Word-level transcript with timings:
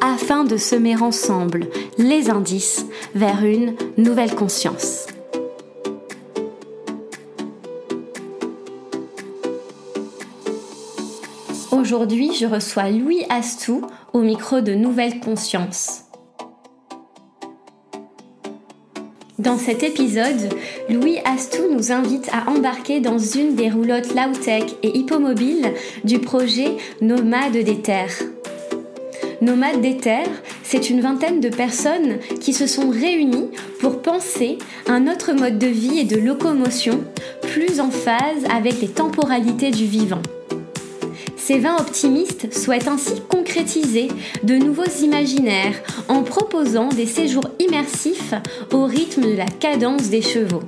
afin 0.00 0.44
de 0.44 0.56
semer 0.56 0.96
ensemble 1.00 1.68
les 1.98 2.30
indices 2.30 2.86
vers 3.14 3.44
une 3.44 3.74
nouvelle 3.96 4.34
conscience. 4.34 5.06
Aujourd'hui, 11.70 12.32
je 12.34 12.46
reçois 12.46 12.90
Louis 12.90 13.24
Astou 13.30 13.82
au 14.12 14.20
micro 14.20 14.60
de 14.60 14.74
Nouvelle 14.74 15.20
Conscience. 15.20 16.02
Dans 19.38 19.56
cet 19.56 19.84
épisode, 19.84 20.52
Louis 20.90 21.18
Astou 21.24 21.62
nous 21.70 21.92
invite 21.92 22.28
à 22.32 22.50
embarquer 22.50 23.00
dans 23.00 23.18
une 23.18 23.54
des 23.54 23.70
roulottes 23.70 24.12
Lautech 24.14 24.74
et 24.82 24.98
Hippomobile 24.98 25.74
du 26.02 26.18
projet 26.18 26.76
Nomade 27.00 27.52
des 27.52 27.80
Terres. 27.80 28.18
Nomade 29.40 29.80
des 29.80 29.96
Terres, 29.96 30.42
c'est 30.64 30.90
une 30.90 31.00
vingtaine 31.00 31.40
de 31.40 31.48
personnes 31.48 32.18
qui 32.40 32.52
se 32.52 32.66
sont 32.66 32.90
réunies 32.90 33.50
pour 33.80 34.02
penser 34.02 34.58
un 34.88 35.06
autre 35.06 35.32
mode 35.32 35.58
de 35.58 35.68
vie 35.68 36.00
et 36.00 36.04
de 36.04 36.16
locomotion 36.16 37.04
plus 37.42 37.78
en 37.78 37.90
phase 37.90 38.44
avec 38.52 38.80
les 38.80 38.88
temporalités 38.88 39.70
du 39.70 39.86
vivant. 39.86 40.22
Ces 41.36 41.60
20 41.60 41.76
optimistes 41.80 42.52
souhaitent 42.52 42.88
ainsi 42.88 43.22
concrétiser 43.28 44.08
de 44.42 44.56
nouveaux 44.56 44.90
imaginaires 45.02 45.80
en 46.08 46.24
proposant 46.24 46.88
des 46.88 47.06
séjours 47.06 47.48
immersifs 47.60 48.34
au 48.72 48.84
rythme 48.86 49.22
de 49.22 49.36
la 49.36 49.46
cadence 49.46 50.10
des 50.10 50.20
chevaux. 50.20 50.62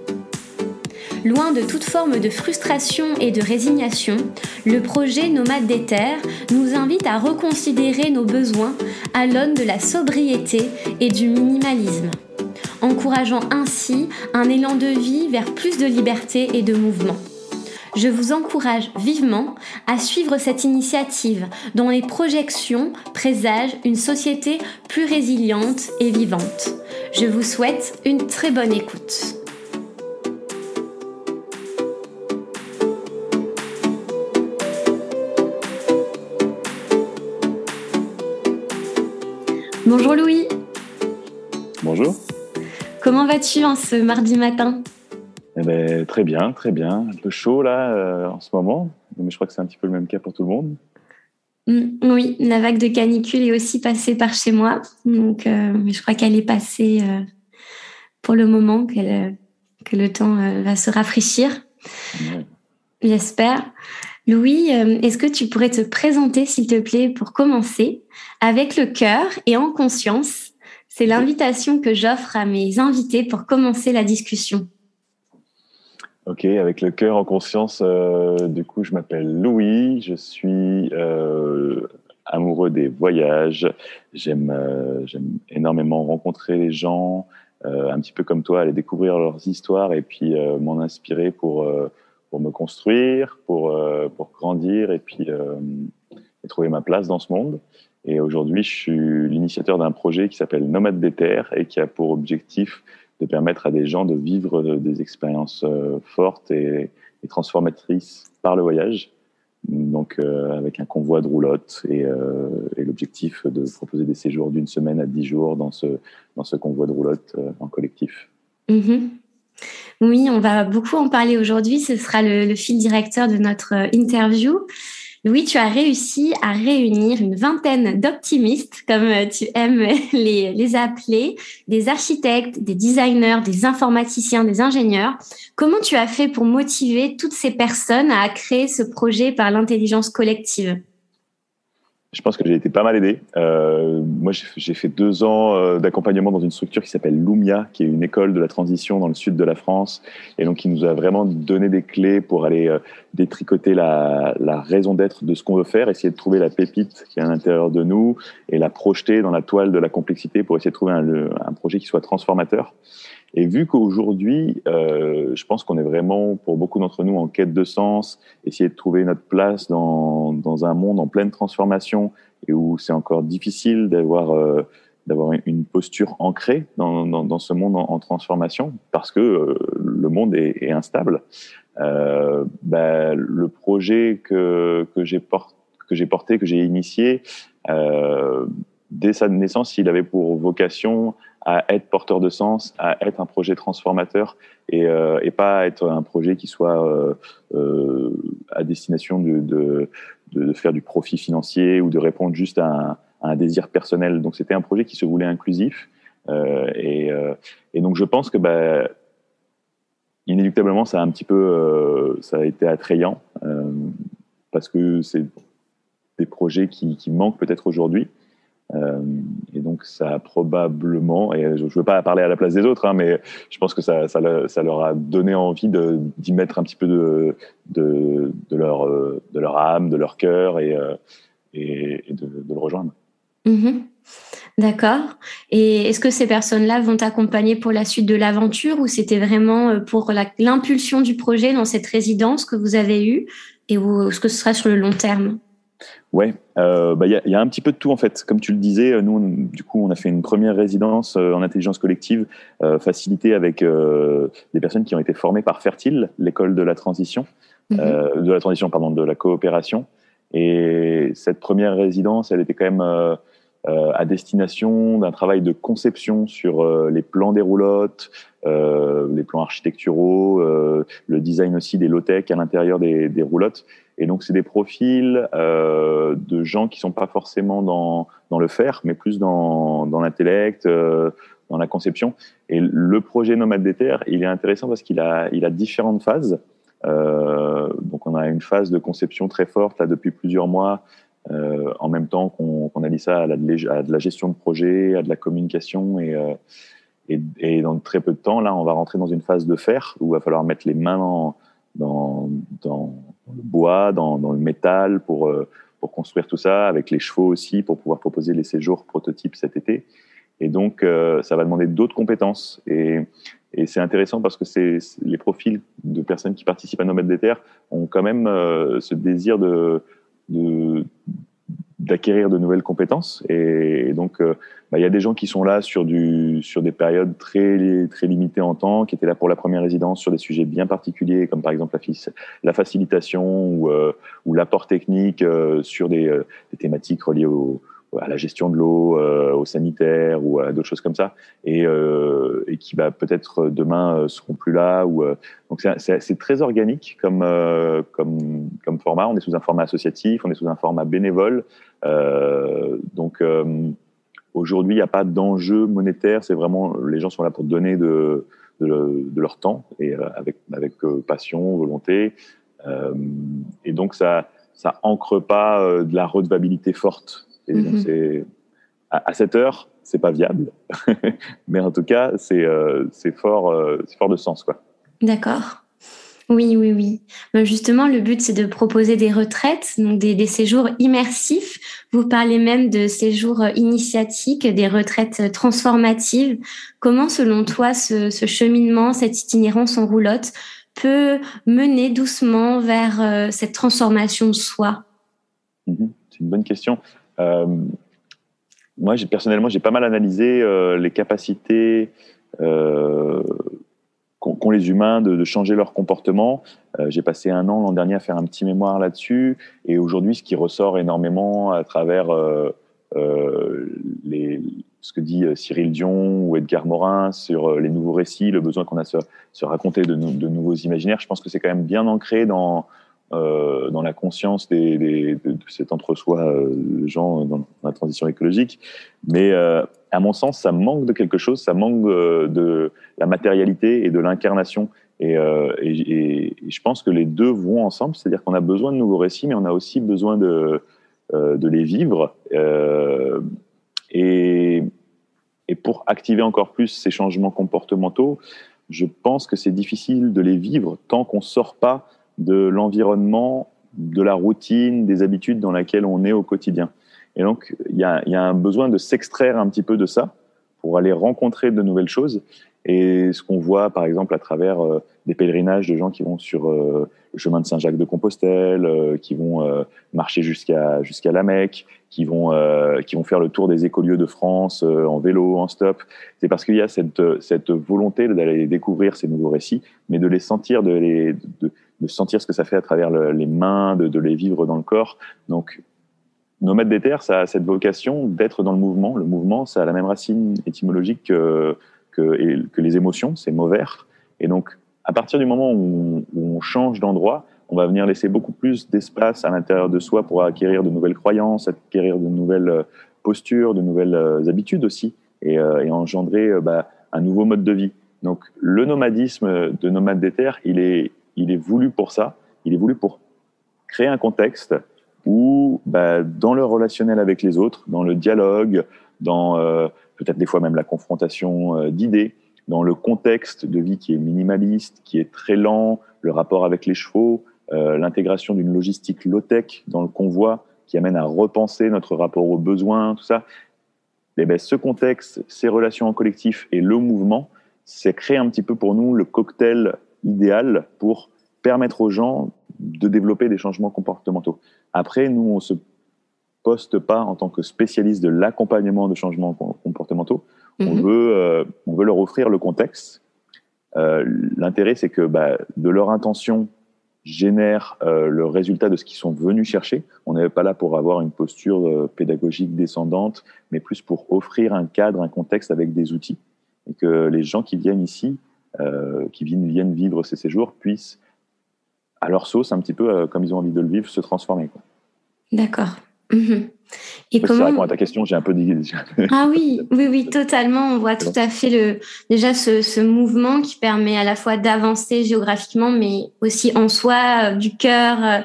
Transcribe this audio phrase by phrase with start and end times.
[1.25, 4.17] Loin de toute forme de frustration et de résignation,
[4.65, 8.75] le projet Nomade des Terres nous invite à reconsidérer nos besoins
[9.13, 10.63] à l'aune de la sobriété
[10.99, 12.11] et du minimalisme,
[12.81, 17.17] encourageant ainsi un élan de vie vers plus de liberté et de mouvement.
[17.97, 25.05] Je vous encourage vivement à suivre cette initiative dont les projections présagent une société plus
[25.05, 26.71] résiliente et vivante.
[27.13, 29.40] Je vous souhaite une très bonne écoute.
[39.91, 40.47] Bonjour Louis.
[41.83, 42.15] Bonjour.
[43.03, 44.85] Comment vas-tu en ce mardi matin?
[45.57, 47.09] Eh ben, très bien, très bien.
[47.13, 49.79] Un peu chaud là euh, en ce moment, mais je crois que c'est un petit
[49.79, 50.77] peu le même cas pour tout le monde.
[51.67, 56.01] Mm, oui, la vague de canicule est aussi passée par chez moi, donc euh, je
[56.01, 57.23] crois qu'elle est passée euh,
[58.23, 61.51] pour le moment, que le temps va se rafraîchir.
[63.03, 63.65] J'espère.
[64.31, 68.05] Louis, est-ce que tu pourrais te présenter, s'il te plaît, pour commencer,
[68.41, 70.53] avec le cœur et en conscience?
[70.89, 74.69] C'est l'invitation que j'offre à mes invités pour commencer la discussion.
[76.27, 81.89] Ok, avec le cœur en conscience, euh, du coup, je m'appelle Louis, je suis euh,
[82.25, 83.67] amoureux des voyages,
[84.13, 87.27] j'aime euh, j'aime énormément rencontrer les gens,
[87.65, 91.69] un petit peu comme toi, aller découvrir leurs histoires et puis m'en inspirer pour,
[92.31, 93.77] pour me construire, pour,
[94.17, 95.29] pour grandir et puis
[96.45, 97.61] et trouver ma place dans ce monde.
[98.05, 101.87] Et aujourd'hui, je suis l'initiateur d'un projet qui s'appelle Nomade des Terres et qui a
[101.87, 102.83] pour objectif
[103.21, 106.91] de permettre à des gens de vivre des expériences euh, fortes et,
[107.29, 109.11] transformatrices par le voyage.
[109.69, 112.49] Donc, euh, avec un convoi de roulotte euh,
[112.79, 115.99] et, l'objectif de proposer des séjours d'une semaine à dix jours dans ce,
[116.35, 118.31] dans ce convoi de roulotte en collectif.
[118.71, 119.11] Mm-hmm.
[120.01, 121.81] Oui, on va beaucoup en parler aujourd'hui.
[121.81, 124.59] Ce sera le, le, fil directeur de notre interview.
[125.23, 130.77] Louis, tu as réussi à réunir une vingtaine d'optimistes, comme euh, tu aimes les, les
[130.77, 131.37] appeler,
[131.69, 135.19] des architectes, des designers, des informaticiens, des ingénieurs.
[135.57, 140.09] Comment tu as fait pour motiver toutes ces personnes à créer ce projet par l'intelligence
[140.09, 140.81] collective?
[142.13, 143.21] Je pense que j'ai été pas mal aidé.
[143.37, 147.85] Euh, moi, j'ai fait deux ans euh, d'accompagnement dans une structure qui s'appelle Lumia, qui
[147.85, 150.03] est une école de la transition dans le sud de la France,
[150.37, 152.81] et donc qui nous a vraiment donné des clés pour aller euh,
[153.15, 154.35] détricoter la,
[154.67, 157.27] raison d'être de ce qu'on veut faire, essayer de trouver la pépite qui est à
[157.27, 158.17] l'intérieur de nous
[158.49, 161.79] et la projeter dans la toile de la complexité pour essayer de trouver un projet
[161.79, 162.75] qui soit transformateur.
[163.35, 167.53] Et vu qu'aujourd'hui, euh, je pense qu'on est vraiment, pour beaucoup d'entre nous, en quête
[167.53, 172.13] de sens, essayer de trouver notre place dans, dans un monde en pleine transformation
[172.49, 174.67] et où c'est encore difficile d'avoir euh,
[175.47, 180.71] une posture ancrée dans, dans, ce monde en, transformation parce que euh, le monde est,
[180.71, 181.23] instable.
[181.77, 187.23] Bah, le projet que, que j'ai porté, que j'ai initié,
[188.91, 193.27] dès sa naissance, il avait pour vocation à être porteur de sens, à être un
[193.27, 194.37] projet transformateur
[194.69, 197.15] et, euh, et pas être un projet qui soit euh,
[197.55, 198.11] euh,
[198.51, 199.89] à destination de,
[200.33, 204.21] de, faire du profit financier ou de répondre juste à un, désir personnel.
[204.21, 205.89] Donc c'était un projet qui se voulait inclusif
[206.29, 207.11] euh, et,
[207.73, 208.89] et, donc je pense que bah,
[210.27, 213.23] inéluctablement ça a un petit peu ça a été attrayant
[214.51, 215.25] parce que c'est
[216.19, 218.09] des projets qui, qui manquent peut-être aujourd'hui
[219.53, 222.65] et donc, ça a probablement, et je ne veux pas parler à la place des
[222.65, 223.21] autres, hein, mais
[223.51, 225.69] je pense que ça, leur a donné envie
[226.19, 230.77] d'y mettre un petit peu de, leur, de leur âme, de leur cœur et,
[231.55, 232.93] et, de, le rejoindre.
[233.47, 233.83] Mm-hmm.
[234.59, 235.01] D'accord.
[235.51, 239.71] Et est-ce que ces personnes-là vont t'accompagner pour la suite de l'aventure ou c'était vraiment
[239.71, 243.27] euh, pour l'impulsion du projet dans cette résidence que vous avez eue
[243.69, 245.39] et est-ce que ce sera sur le long terme?
[246.13, 248.25] Ouais, euh, bah, il y, a un petit peu de tout en fait.
[248.27, 251.43] Comme tu le disais, nous, du coup, on a fait une première résidence euh, en
[251.43, 252.27] intelligence collective
[252.81, 257.27] facilitée avec des personnes qui ont été formées par Fertile, l'école de la transition,
[257.71, 258.23] mm-hmm.
[258.23, 259.87] de la transition, pardon, de la coopération.
[260.33, 263.17] Et cette première résidence, elle était quand même
[263.69, 268.11] euh, à destination d'un travail de conception sur euh, les plans des roulottes,
[268.47, 273.67] euh, les plans architecturaux, le design aussi des low-tech à l'intérieur des, des, roulottes.
[273.99, 278.81] Et donc, c'est des profils de gens qui sont pas forcément dans, dans le faire,
[278.85, 282.15] mais plus dans, dans l'intellect, dans la conception.
[282.49, 286.03] Et le projet Nomade des Terres, il est intéressant parce qu'il a, il a différentes
[286.03, 286.41] phases.
[286.83, 290.83] Donc on a une phase de conception très forte là depuis plusieurs mois
[291.31, 295.03] euh, en même temps qu'on qu allie ça à, de la gestion de projet, à
[295.03, 296.35] de la communication et, euh,
[297.39, 299.97] et, dans très peu de temps, là, on va rentrer dans une phase de faire
[300.01, 301.35] où il va falloir mettre les mains
[301.75, 302.29] dans,
[302.65, 305.49] le bois, dans, le métal pour, euh,
[305.81, 309.57] pour construire tout ça, avec les chevaux aussi pour pouvoir proposer les séjours prototypes cet
[309.57, 309.85] été.
[310.39, 310.83] Et donc,
[311.23, 312.63] ça va demander d'autres compétences.
[312.67, 313.01] Et,
[313.67, 317.43] c'est intéressant parce que c'est les profils de personnes qui participent à Nomades des Terres
[317.73, 318.27] ont quand même
[318.81, 319.83] ce désir de,
[321.81, 323.25] d'acquérir de nouvelles compétences.
[323.29, 324.35] Et, donc euh,
[324.71, 327.89] bah, il y a des gens qui sont là sur du sur des périodes très
[327.89, 330.67] très limitées en temps qui étaient là pour la première résidence sur des sujets bien
[330.67, 331.77] particuliers comme par exemple
[332.45, 333.93] la, facilitation ou, euh,
[334.27, 336.07] ou l'apport technique euh, sur des,
[336.51, 337.61] des, thématiques reliées au,
[337.99, 341.15] à la gestion de l'eau, euh, au sanitaire ou à d'autres choses comme ça,
[341.45, 344.85] et, euh, et qui bah, peut-être demain euh, seront plus là.
[344.85, 345.17] Ou euh,
[345.49, 347.25] donc c'est très organique comme
[347.93, 349.09] comme comme format.
[349.09, 351.45] On est sous un format associatif, on est sous un format bénévole.
[351.83, 353.23] donc
[354.35, 356.23] aujourd'hui, il n'y a pas d'enjeu monétaire.
[356.23, 358.27] C'est vraiment les gens sont là pour donner de
[358.61, 360.75] de, de leur temps et avec avec
[361.07, 362.15] passion, volonté.
[363.65, 367.83] et donc ça ça ancre pas de la redevabilité forte Mhm.
[367.85, 368.25] c'est
[368.91, 370.51] à, cette heure, c'est pas viable,
[371.49, 372.87] mais en tout cas, c'est euh,
[373.17, 374.63] fort, euh, fort de sens, quoi.
[375.01, 375.63] D'accord.
[376.29, 377.01] Oui, oui, oui.
[377.35, 381.59] Ben, justement, le but, c'est de proposer des retraites, donc des, des, séjours immersifs.
[381.91, 386.39] Vous parlez même de séjours initiatiques, des retraites transformatives.
[386.79, 390.33] Comment, selon toi, ce, ce cheminement, cette itinérance en roulotte
[390.75, 394.85] peut mener doucement vers euh, cette transformation de soi?
[395.67, 395.91] Mhm.
[396.11, 396.79] C'est une bonne question.
[397.21, 397.47] Euh,
[398.79, 401.91] moi, personnellement, j'ai pas mal analysé euh, les capacités
[402.41, 403.23] euh,
[404.19, 406.43] qu'ont les humains de, changer leur comportement.
[406.89, 410.23] j'ai passé un an l'an dernier à faire un petit mémoire là-dessus, et aujourd'hui, ce
[410.23, 412.09] qui ressort énormément à travers
[414.05, 414.43] les,
[414.83, 418.77] ce que dit Cyril Dion ou Edgar Morin sur les nouveaux récits, le besoin qu'on
[418.77, 418.89] a de
[419.33, 421.01] se, raconter de, nouveaux imaginaires.
[421.01, 422.67] Je pense que c'est quand même bien ancré dans
[423.13, 425.19] euh, dans la conscience de,
[425.49, 428.61] cet entre-soi euh, gens dans la transition écologique.
[429.09, 433.07] Mais euh, à mon sens, ça manque de quelque chose, ça manque euh, de la
[433.07, 434.69] matérialité et de l'incarnation.
[435.01, 439.27] Et, je pense que les deux vont ensemble, c'est-à-dire qu'on a besoin de nouveaux récits,
[439.27, 440.61] mais on a aussi besoin de,
[441.13, 442.15] les vivre.
[443.91, 444.63] et,
[445.49, 448.19] et pour activer encore plus ces changements comportementaux,
[448.69, 451.89] je pense que c'est difficile de les vivre tant qu'on sort pas
[452.21, 456.71] de l'environnement, de la routine, des habitudes dans lesquelles on est au quotidien.
[457.17, 460.15] Et donc, il y a, un besoin de s'extraire un petit peu de ça
[460.61, 462.23] pour aller rencontrer de nouvelles choses.
[462.67, 466.19] Et ce qu'on voit, par exemple, à travers euh, des pèlerinages de gens qui vont
[466.19, 471.65] sur euh, le chemin de Saint-Jacques de Compostelle, euh, qui vont marcher jusqu'à la Mecque,
[471.89, 472.31] qui vont
[472.87, 475.83] qui vont faire le tour des écolieux de France en vélo, en stop.
[476.19, 480.07] C'est parce qu'il y a cette cette volonté d'aller découvrir ces nouveaux récits, mais de
[480.07, 481.51] les sentir, de les de
[481.89, 484.63] sentir ce que ça fait à travers les mains, de, de, les vivre dans le
[484.63, 484.99] corps.
[485.29, 485.63] Donc,
[486.43, 488.97] Nomade des terres, ça a cette vocation d'être dans le mouvement.
[488.97, 491.57] Le mouvement, ça a la même racine étymologique que,
[492.57, 493.63] les émotions, c'est mauvais.
[494.21, 498.33] Et donc, à partir du moment où on, change d'endroit, on va venir laisser beaucoup
[498.33, 502.63] plus d'espace à l'intérieur de soi pour acquérir de nouvelles croyances, acquérir de nouvelles euh,
[503.03, 507.73] postures, de nouvelles euh, habitudes aussi, et, euh, engendrer bah, un nouveau mode de vie.
[508.03, 512.17] Donc, le nomadisme de nomade des terres, il est, il est voulu pour ça.
[512.45, 513.01] Il est voulu pour
[513.69, 514.55] créer un contexte
[515.07, 518.65] où bah, dans le relationnel avec les autres, dans le dialogue,
[519.01, 522.15] dans euh, peut-être des fois même la confrontation euh, d'idées,
[522.49, 526.67] dans le contexte de vie qui est minimaliste, qui est très lent, le rapport avec
[526.67, 531.97] les chevaux, euh, l'intégration d'une logistique low-tech dans le convoi qui amène à repenser notre
[531.97, 533.25] rapport aux besoins, tout ça.
[534.17, 537.31] Et eh ben, ce contexte, ces relations en collectif et le mouvement,
[537.65, 541.11] c'est créer un petit peu pour nous le cocktail idéal pour
[541.43, 544.39] permettre aux gens de développer des changements comportementaux.
[544.73, 545.55] Après, nous, on se
[546.43, 550.25] poste pas en tant que spécialiste de l'accompagnement de changements comportementaux.
[550.59, 550.83] On, mhm.
[550.83, 553.03] veut, euh, on veut leur offrir le contexte.
[553.77, 554.05] Euh,
[554.37, 556.49] L'intérêt, c'est que bah, de leur intention
[557.05, 559.85] génère euh, le résultat de ce qu'ils sont venus chercher.
[560.07, 564.67] On n'est pas là pour avoir une posture pédagogique descendante, mais plus pour offrir un
[564.67, 566.19] cadre, un contexte avec des outils.
[566.69, 568.19] Et que les gens qui viennent ici,
[569.13, 570.99] qui viennent, viennent vivre ces séjours, puissent,
[572.01, 574.01] à leur sauce, un petit peu euh, comme ils ont envie de le vivre, se
[574.01, 574.51] transformer.
[575.33, 575.77] D'accord.
[576.13, 576.49] Mhm.
[577.13, 577.41] Et comment...
[577.41, 578.55] Ça répond à ta question, j'ai un peu dit.
[579.11, 580.75] Ah oui, oui, oui, totalement.
[580.75, 584.37] On voit tout à fait le déjà ce, ce mouvement qui permet à la fois
[584.37, 588.19] d'avancer géographiquement, mais aussi en soi, euh, du cœur, euh,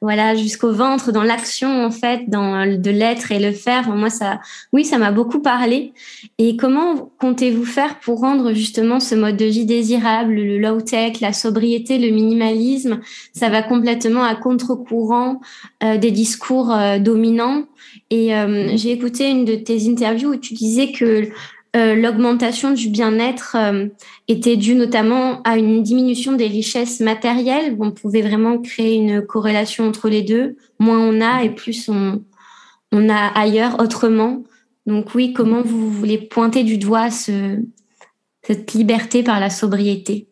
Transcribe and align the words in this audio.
voilà, 0.00 0.34
jusqu'au 0.34 0.72
ventre, 0.72 1.12
dans 1.12 1.22
l'action 1.22 1.84
en 1.84 1.92
fait, 1.92 2.28
dans 2.28 2.66
de 2.66 2.90
l'être 2.90 3.30
et 3.30 3.38
le 3.38 3.52
faire. 3.52 3.88
Moi, 3.90 4.10
ça, 4.10 4.40
oui, 4.72 4.84
ça 4.84 4.98
m'a 4.98 5.12
beaucoup 5.12 5.40
parlé. 5.40 5.92
Et 6.38 6.56
comment 6.56 7.12
comptez-vous 7.20 7.64
faire 7.64 8.00
pour 8.00 8.20
rendre 8.20 8.52
justement 8.52 8.98
ce 8.98 9.14
mode 9.14 9.36
de 9.36 9.44
vie 9.44 9.66
désirable, 9.66 10.34
le 10.34 10.58
low 10.58 10.80
tech, 10.80 11.20
la 11.20 11.32
sobriété, 11.32 11.98
le 11.98 12.10
minimalisme, 12.12 13.00
ça 13.32 13.48
va 13.48 13.62
complètement 13.62 14.24
à 14.24 14.34
contre-courant 14.34 15.40
euh, 15.84 15.96
des 15.96 16.10
discours 16.10 16.74
dominants 17.00 17.64
et 18.10 18.34
euh, 18.34 18.76
j'ai 18.76 18.92
écouté 18.92 19.30
une 19.30 19.44
de 19.44 19.54
tes 19.54 19.88
interviews 19.88 20.32
où 20.32 20.36
tu 20.36 20.54
disais 20.54 20.92
que 20.92 21.28
euh, 21.74 21.94
l'augmentation 21.94 22.72
du 22.72 22.90
bien-être 22.90 23.56
euh, 23.58 23.86
était 24.28 24.56
due 24.56 24.74
notamment 24.74 25.40
à 25.42 25.56
une 25.56 25.82
diminution 25.82 26.32
des 26.32 26.46
richesses 26.46 27.00
matérielles. 27.00 27.76
On 27.80 27.90
pouvait 27.90 28.20
vraiment 28.20 28.58
créer 28.58 28.96
une 28.96 29.22
corrélation 29.22 29.86
entre 29.86 30.10
les 30.10 30.22
deux. 30.22 30.56
Moins 30.78 30.98
on 30.98 31.22
a 31.22 31.42
et 31.44 31.50
plus 31.50 31.88
on, 31.88 32.22
on 32.92 33.08
a 33.08 33.28
ailleurs 33.28 33.80
autrement. 33.80 34.42
Donc 34.84 35.14
oui, 35.14 35.32
comment 35.32 35.62
vous 35.62 35.90
voulez 35.90 36.18
pointer 36.18 36.64
du 36.64 36.76
doigt 36.76 37.10
ce, 37.10 37.62
cette 38.42 38.74
liberté 38.74 39.22
par 39.22 39.40
la 39.40 39.48
sobriété? 39.48 40.26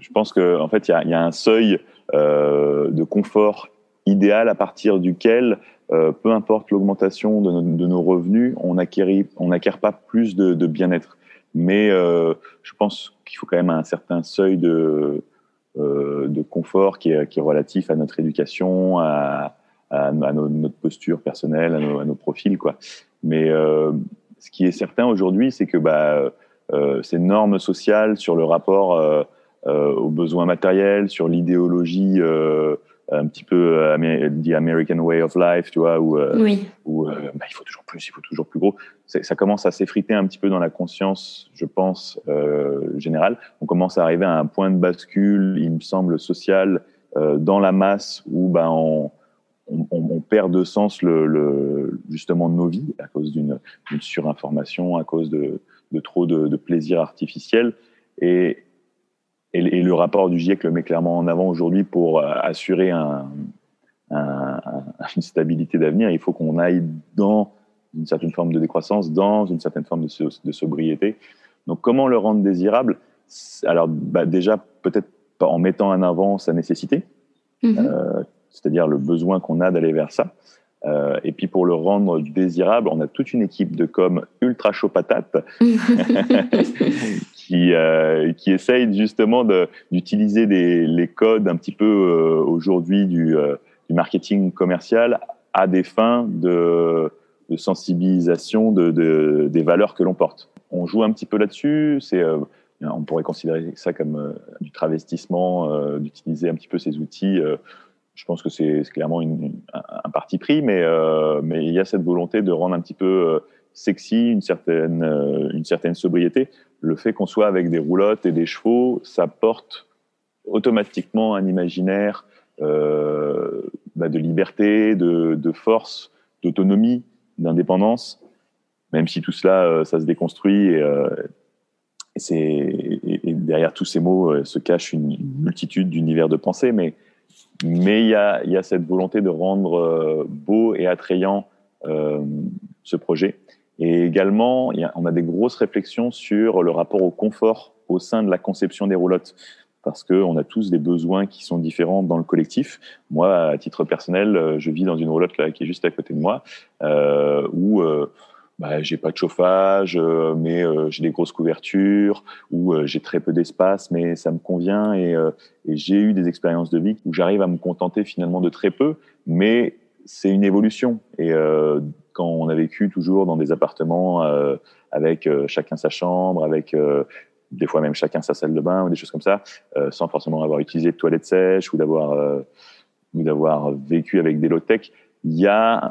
Je 0.00 0.08
pense 0.10 0.32
qu'en 0.32 0.60
en 0.60 0.68
fait, 0.68 0.88
il 0.88 1.10
y 1.10 1.14
a, 1.14 1.22
un 1.22 1.32
seuil 1.32 1.78
de 2.12 3.04
confort 3.04 3.68
idéal 4.06 4.48
à 4.48 4.56
partir 4.56 4.98
duquel 4.98 5.58
euh, 5.92 6.12
peu 6.12 6.30
importe 6.30 6.70
l'augmentation 6.70 7.40
de, 7.40 7.86
nos 7.86 8.02
revenus, 8.02 8.54
on 8.58 8.74
n'acquiert 8.74 9.78
pas 9.78 9.92
plus 9.92 10.36
de, 10.36 10.66
bien-être. 10.66 11.18
Mais 11.54 11.90
euh, 11.90 12.34
je 12.62 12.74
pense 12.78 13.12
qu'il 13.24 13.38
faut 13.38 13.46
quand 13.46 13.56
même 13.56 13.70
un 13.70 13.82
certain 13.82 14.22
seuil 14.22 14.56
de, 14.56 15.24
euh, 15.78 16.28
de 16.28 16.42
confort 16.42 16.98
qui 16.98 17.10
est, 17.10 17.38
relatif 17.38 17.90
à 17.90 17.96
notre 17.96 18.20
éducation, 18.20 19.00
à, 19.00 19.56
notre 20.12 20.76
posture 20.76 21.20
personnelle, 21.20 21.74
à 21.74 22.04
nos, 22.04 22.14
profils. 22.14 22.56
Mais 23.24 23.48
ce 23.48 24.50
qui 24.52 24.64
est 24.64 24.72
certain 24.72 25.06
aujourd'hui, 25.06 25.50
c'est 25.50 25.66
que 25.66 25.76
bah, 25.76 26.30
ces 27.02 27.18
normes 27.18 27.58
sociales 27.58 28.16
sur 28.16 28.36
le 28.36 28.44
rapport 28.44 29.26
aux 29.66 30.08
besoins 30.08 30.46
matériels, 30.46 31.08
sur 31.08 31.26
l'idéologie 31.26 32.20
un 33.10 33.26
petit 33.26 33.44
peu 33.44 33.78
euh, 33.78 34.30
the 34.42 34.52
American 34.52 34.98
way 34.98 35.22
of 35.22 35.34
life, 35.34 35.70
tu 35.70 35.80
vois, 35.80 35.98
où, 36.00 36.18
euh, 36.18 36.56
où 36.84 37.08
euh, 37.08 37.30
bah, 37.34 37.46
il 37.48 37.54
faut 37.54 37.64
toujours 37.64 37.84
plus, 37.84 38.06
il 38.06 38.10
faut 38.12 38.20
toujours 38.20 38.46
plus 38.46 38.60
gros. 38.60 38.76
Ça 39.06 39.34
commence 39.34 39.66
à 39.66 39.70
s'effriter 39.70 40.14
un 40.14 40.26
petit 40.26 40.38
peu 40.38 40.48
dans 40.48 40.60
la 40.60 40.70
conscience, 40.70 41.50
je 41.54 41.64
pense, 41.64 42.20
générale. 42.96 43.38
On 43.60 43.66
commence 43.66 43.98
à 43.98 44.04
arriver 44.04 44.24
à 44.24 44.38
un 44.38 44.46
point 44.46 44.70
de 44.70 44.76
bascule, 44.76 45.56
il 45.60 45.72
me 45.72 45.80
semble, 45.80 46.20
social 46.20 46.82
dans 47.16 47.58
la 47.58 47.72
masse 47.72 48.22
où 48.30 48.48
bah, 48.48 48.70
on, 48.70 49.10
on, 49.66 49.86
on, 49.90 50.20
perd 50.20 50.52
de 50.52 50.62
sens 50.62 51.02
le, 51.02 51.26
le, 51.26 52.00
justement 52.08 52.48
nos 52.48 52.68
vies 52.68 52.94
à 53.00 53.08
cause 53.08 53.32
d'une 53.32 53.58
surinformation, 54.00 54.96
à 54.96 55.02
cause 55.02 55.28
de, 55.28 55.60
de 55.90 56.00
trop 56.00 56.26
de, 56.26 56.46
de 56.46 56.56
plaisir 56.56 57.00
artificiel. 57.00 57.72
Et, 58.22 58.62
et, 59.52 59.82
le 59.82 59.94
rapport 59.94 60.30
du 60.30 60.38
GIEC 60.38 60.64
le 60.64 60.70
met 60.70 60.82
clairement 60.82 61.18
en 61.18 61.26
avant 61.26 61.48
aujourd'hui 61.48 61.84
pour 61.84 62.20
euh, 62.20 62.32
assurer 62.42 62.90
un, 62.90 63.28
un, 64.10 64.60
une 65.16 65.22
stabilité 65.22 65.78
d'avenir. 65.78 66.10
Il 66.10 66.18
faut 66.18 66.32
qu'on 66.32 66.58
aille 66.58 66.82
dans 67.16 67.52
une 67.94 68.06
certaine 68.06 68.30
forme 68.30 68.52
de 68.52 68.60
décroissance, 68.60 69.10
dans 69.10 69.46
une 69.46 69.60
certaine 69.60 69.84
forme 69.84 70.06
de, 70.06 70.28
de 70.44 70.52
sobriété. 70.52 71.16
Donc, 71.66 71.80
comment 71.80 72.06
le 72.06 72.16
rendre 72.16 72.42
désirable? 72.42 72.98
Alors, 73.64 73.88
bah, 73.88 74.26
déjà, 74.26 74.58
peut-être 74.82 75.08
en 75.40 75.58
mettant 75.58 75.88
en 75.90 76.02
avant 76.02 76.38
sa 76.38 76.52
nécessité, 76.52 77.02
mm-hmm. 77.62 77.78
euh, 77.78 78.22
c'est-à-dire 78.50 78.86
le 78.86 78.98
besoin 78.98 79.40
qu'on 79.40 79.60
a 79.60 79.70
d'aller 79.70 79.92
vers 79.92 80.12
ça. 80.12 80.34
Euh, 80.86 81.18
et 81.24 81.32
puis 81.32 81.46
pour 81.46 81.66
le 81.66 81.74
rendre 81.74 82.20
désirable, 82.20 82.88
on 82.90 83.00
a 83.00 83.06
toute 83.06 83.34
une 83.34 83.42
équipe 83.42 83.76
de 83.76 83.84
com 83.84 84.24
ultra 84.40 84.72
chaud 84.72 84.88
patate 84.88 85.36
qui, 87.50 87.74
euh, 87.74 88.32
essaye 88.46 88.96
justement 88.96 89.44
d'utiliser 89.90 90.46
les 90.46 91.08
codes 91.08 91.48
un 91.48 91.56
petit 91.56 91.72
peu 91.72 91.84
euh, 91.84 92.44
aujourd'hui 92.44 93.06
du, 93.06 93.36
euh, 93.36 93.56
du, 93.88 93.94
marketing 93.94 94.52
commercial 94.52 95.18
à 95.52 95.66
des 95.66 95.82
fins 95.82 96.28
de, 96.28 97.10
sensibilisation 97.56 98.70
de, 98.70 98.92
de, 98.92 99.48
des 99.50 99.62
valeurs 99.62 99.94
que 99.94 100.04
l'on 100.04 100.14
porte. 100.14 100.48
On 100.70 100.86
joue 100.86 101.02
un 101.02 101.10
petit 101.10 101.26
peu 101.26 101.38
là-dessus. 101.38 102.00
On 102.82 103.02
pourrait 103.02 103.24
considérer 103.24 103.72
ça 103.74 103.92
comme 103.92 104.34
du 104.60 104.70
travestissement, 104.70 105.98
d'utiliser 105.98 106.48
un 106.48 106.54
petit 106.54 106.68
peu 106.68 106.78
ces 106.78 106.98
outils 106.98 107.40
je 108.14 108.24
pense 108.26 108.42
que 108.42 108.50
c'est 108.50 108.82
clairement 108.92 109.20
un, 109.22 110.10
parti 110.10 110.38
pris, 110.38 110.62
mais, 110.62 110.80
il 110.80 111.72
y 111.72 111.80
a 111.80 111.84
cette 111.84 112.02
volonté 112.02 112.42
de 112.42 112.52
rendre 112.52 112.76
un 112.76 112.80
petit 112.80 112.94
peu 112.94 113.40
sexy 113.72 114.30
une 114.30 114.40
certaine, 114.40 115.02
euh, 115.02 115.50
une 115.52 115.64
certaine 115.64 115.94
sobriété. 115.94 116.48
Le 116.80 116.96
fait 116.96 117.12
qu'on 117.12 117.26
soit 117.26 117.46
avec 117.46 117.70
des 117.70 117.78
roulottes 117.78 118.26
et 118.26 118.32
des 118.32 118.46
chevaux, 118.46 119.00
ça 119.04 119.26
porte 119.26 119.86
automatiquement 120.44 121.34
un 121.34 121.46
imaginaire 121.46 122.26
euh, 122.60 123.62
bah 123.96 124.08
de 124.08 124.18
liberté, 124.18 124.94
de, 124.94 125.34
de 125.34 125.52
force, 125.52 126.10
d'autonomie, 126.42 127.02
d'indépendance, 127.38 128.22
même 128.92 129.08
si 129.08 129.20
tout 129.20 129.32
cela, 129.32 129.84
ça 129.84 130.00
se 130.00 130.04
déconstruit 130.04 130.74
et, 132.30 133.20
et, 133.24 133.34
derrière 133.34 133.72
tous 133.72 133.84
ces 133.84 134.00
mots 134.00 134.44
se 134.44 134.58
cache 134.58 134.92
une 134.92 135.16
multitude 135.38 135.88
d'univers 135.88 136.28
de 136.28 136.36
pensée, 136.36 136.72
mais 136.72 136.94
mais 137.64 138.02
il 138.02 138.08
y 138.08 138.14
a, 138.14 138.44
y 138.44 138.56
a, 138.56 138.62
cette 138.62 138.86
volonté 138.86 139.20
de 139.20 139.28
rendre 139.28 139.78
euh, 139.78 140.24
beau 140.26 140.74
et 140.74 140.86
attrayant 140.86 141.46
euh, 141.84 142.20
ce 142.82 142.96
projet. 142.96 143.36
Et 143.80 144.04
également, 144.04 144.70
on 144.94 145.06
a 145.06 145.12
des 145.12 145.22
grosses 145.22 145.56
réflexions 145.56 146.10
sur 146.10 146.62
le 146.62 146.70
rapport 146.70 147.02
au 147.02 147.10
confort 147.10 147.74
au 147.88 147.98
sein 147.98 148.22
de 148.22 148.30
la 148.30 148.38
conception 148.38 148.86
des 148.86 148.94
roulottes. 148.94 149.34
Parce 149.82 150.04
qu'on 150.04 150.36
a 150.36 150.44
tous 150.44 150.70
des 150.70 150.78
besoins 150.78 151.26
qui 151.26 151.42
sont 151.44 151.56
différents 151.56 152.02
dans 152.02 152.18
le 152.18 152.22
collectif. 152.22 152.78
Moi, 153.10 153.34
à 153.34 153.56
titre 153.56 153.84
personnel, 153.84 154.36
euh, 154.36 154.58
je 154.58 154.70
vis 154.70 154.84
dans 154.84 154.98
une 154.98 155.08
roulotte 155.08 155.38
là, 155.38 155.50
qui 155.50 155.64
est 155.64 155.66
juste 155.66 155.86
à 155.86 155.90
côté 155.90 156.12
de 156.12 156.18
moi, 156.18 156.44
euh, 156.82 157.48
où 157.54 157.80
euh, 157.80 158.12
bah, 158.60 158.82
j'ai 158.82 158.98
pas 158.98 159.10
de 159.10 159.16
chauffage, 159.16 159.96
euh, 159.96 160.34
mais 160.34 160.62
j'ai 160.90 161.02
des 161.02 161.10
grosses 161.10 161.32
couvertures, 161.32 162.22
ou 162.50 162.74
euh, 162.74 162.84
j'ai 162.84 163.00
très 163.00 163.18
peu 163.18 163.32
d'espace, 163.32 163.90
mais 163.90 164.16
ça 164.16 164.30
me 164.30 164.38
convient. 164.38 164.92
Et, 164.92 165.16
j'ai 165.66 165.96
eu 165.96 166.12
des 166.12 166.28
expériences 166.28 166.68
de 166.68 166.78
vie 166.78 166.96
où 167.06 167.14
j'arrive 167.14 167.40
à 167.40 167.46
me 167.46 167.56
contenter 167.56 168.04
finalement 168.04 168.42
de 168.42 168.50
très 168.50 168.70
peu, 168.70 168.96
mais 169.26 169.76
c'est 170.04 170.30
une 170.30 170.44
évolution. 170.44 171.00
Quand 172.12 172.26
on 172.26 172.48
a 172.48 172.54
vécu 172.54 172.90
toujours 172.90 173.26
dans 173.26 173.36
des 173.36 173.52
appartements 173.52 174.22
avec 174.92 175.28
chacun 175.46 175.76
sa 175.76 175.88
chambre, 175.88 176.44
avec 176.44 176.76
des 177.50 177.66
fois 177.66 177.80
même 177.80 177.94
chacun 177.94 178.22
sa 178.22 178.34
salle 178.34 178.54
de 178.54 178.60
bain 178.60 178.84
ou 178.84 178.88
des 178.88 178.96
choses 178.96 179.10
comme 179.10 179.20
ça, 179.20 179.42
sans 179.90 180.08
forcément 180.08 180.42
avoir 180.42 180.58
utilisé 180.58 180.92
de 180.92 180.96
toilettes 180.96 181.26
sèches 181.26 181.72
ou 181.72 181.76
d'avoir 181.76 182.42
ou 183.14 183.22
d'avoir 183.22 183.72
vécu 183.72 184.20
avec 184.20 184.40
des 184.40 184.48
low-tech, 184.48 184.92
il 185.24 185.38
y 185.38 185.46
a 185.46 185.88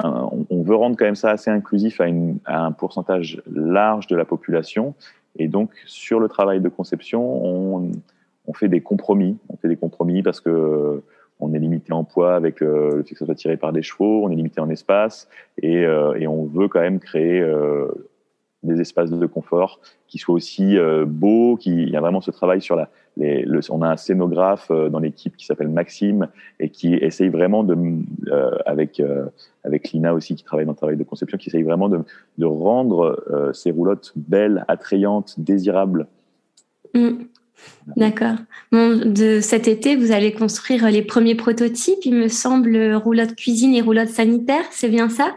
on 0.50 0.62
veut 0.62 0.74
rendre 0.74 0.96
quand 0.96 1.04
même 1.04 1.14
ça 1.14 1.30
assez 1.30 1.50
inclusif 1.50 2.00
à, 2.00 2.06
un 2.46 2.72
pourcentage 2.72 3.42
large 3.50 4.06
de 4.06 4.16
la 4.16 4.24
population. 4.24 4.94
Et 5.36 5.48
donc, 5.48 5.70
sur 5.86 6.18
le 6.18 6.28
travail 6.28 6.60
de 6.60 6.68
conception, 6.68 7.22
on, 7.22 7.92
on 8.46 8.52
fait 8.52 8.68
des 8.68 8.80
compromis. 8.80 9.38
On 9.48 9.56
fait 9.56 9.68
des 9.68 9.76
compromis 9.76 10.22
parce 10.22 10.40
que 10.40 11.02
on 11.40 11.52
est 11.54 11.58
limité 11.58 11.92
en 11.92 12.04
poids 12.04 12.34
avec 12.34 12.62
euh, 12.62 12.96
le 12.96 13.02
fait 13.02 13.14
que 13.14 13.18
ça 13.18 13.26
soit 13.26 13.34
tiré 13.34 13.56
par 13.56 13.72
des 13.72 13.82
chevaux, 13.82 14.24
on 14.24 14.30
est 14.30 14.36
limité 14.36 14.60
en 14.60 14.70
espace 14.70 15.28
et, 15.60 15.84
euh, 15.84 16.14
et 16.14 16.26
on 16.26 16.44
veut 16.44 16.68
quand 16.68 16.80
même 16.80 17.00
créer 17.00 17.40
euh, 17.40 17.88
des 18.62 18.80
espaces 18.80 19.10
de 19.10 19.26
confort 19.26 19.80
qui 20.06 20.18
soient 20.18 20.34
aussi 20.34 20.76
beaux, 21.06 21.56
qui 21.56 21.70
il 21.70 21.88
y 21.88 21.96
a 21.96 22.00
vraiment 22.00 22.20
ce 22.20 22.30
travail 22.30 22.60
sur 22.60 22.76
la 22.76 22.90
le, 23.16 23.60
on 23.70 23.80
a 23.80 23.88
un 23.88 23.96
scénographe 23.96 24.70
dans 24.70 24.98
l'équipe 24.98 25.36
qui 25.36 25.46
s'appelle 25.46 25.68
Maxime 25.68 26.28
et 26.58 26.68
qui 26.68 26.94
essaye 26.94 27.30
vraiment 27.30 27.64
de 27.64 27.74
avec 28.66 29.02
avec 29.64 29.92
Lina 29.92 30.12
aussi 30.12 30.34
qui 30.34 30.44
travaille 30.44 30.66
dans 30.66 30.72
le 30.72 30.76
travail 30.76 30.96
de 30.96 31.04
conception 31.04 31.38
qui 31.38 31.48
essaye 31.48 31.62
vraiment 31.62 31.88
de, 31.88 32.00
de 32.36 32.44
rendre 32.44 33.50
ces 33.54 33.70
roulottes 33.70 34.12
belles, 34.14 34.64
attrayantes, 34.68 35.36
désirables. 35.38 36.06
Mm. 36.94 37.24
D'accord. 37.96 38.36
Bon, 38.72 39.00
de 39.04 39.40
cet 39.40 39.68
été, 39.68 39.96
vous 39.96 40.12
allez 40.12 40.32
construire 40.32 40.90
les 40.90 41.02
premiers 41.02 41.34
prototypes, 41.34 42.04
il 42.04 42.14
me 42.14 42.28
semble, 42.28 42.94
roulotte 42.94 43.34
cuisine 43.34 43.74
et 43.74 43.80
roulotte 43.80 44.08
sanitaire, 44.08 44.64
c'est 44.70 44.88
bien 44.88 45.08
ça? 45.08 45.34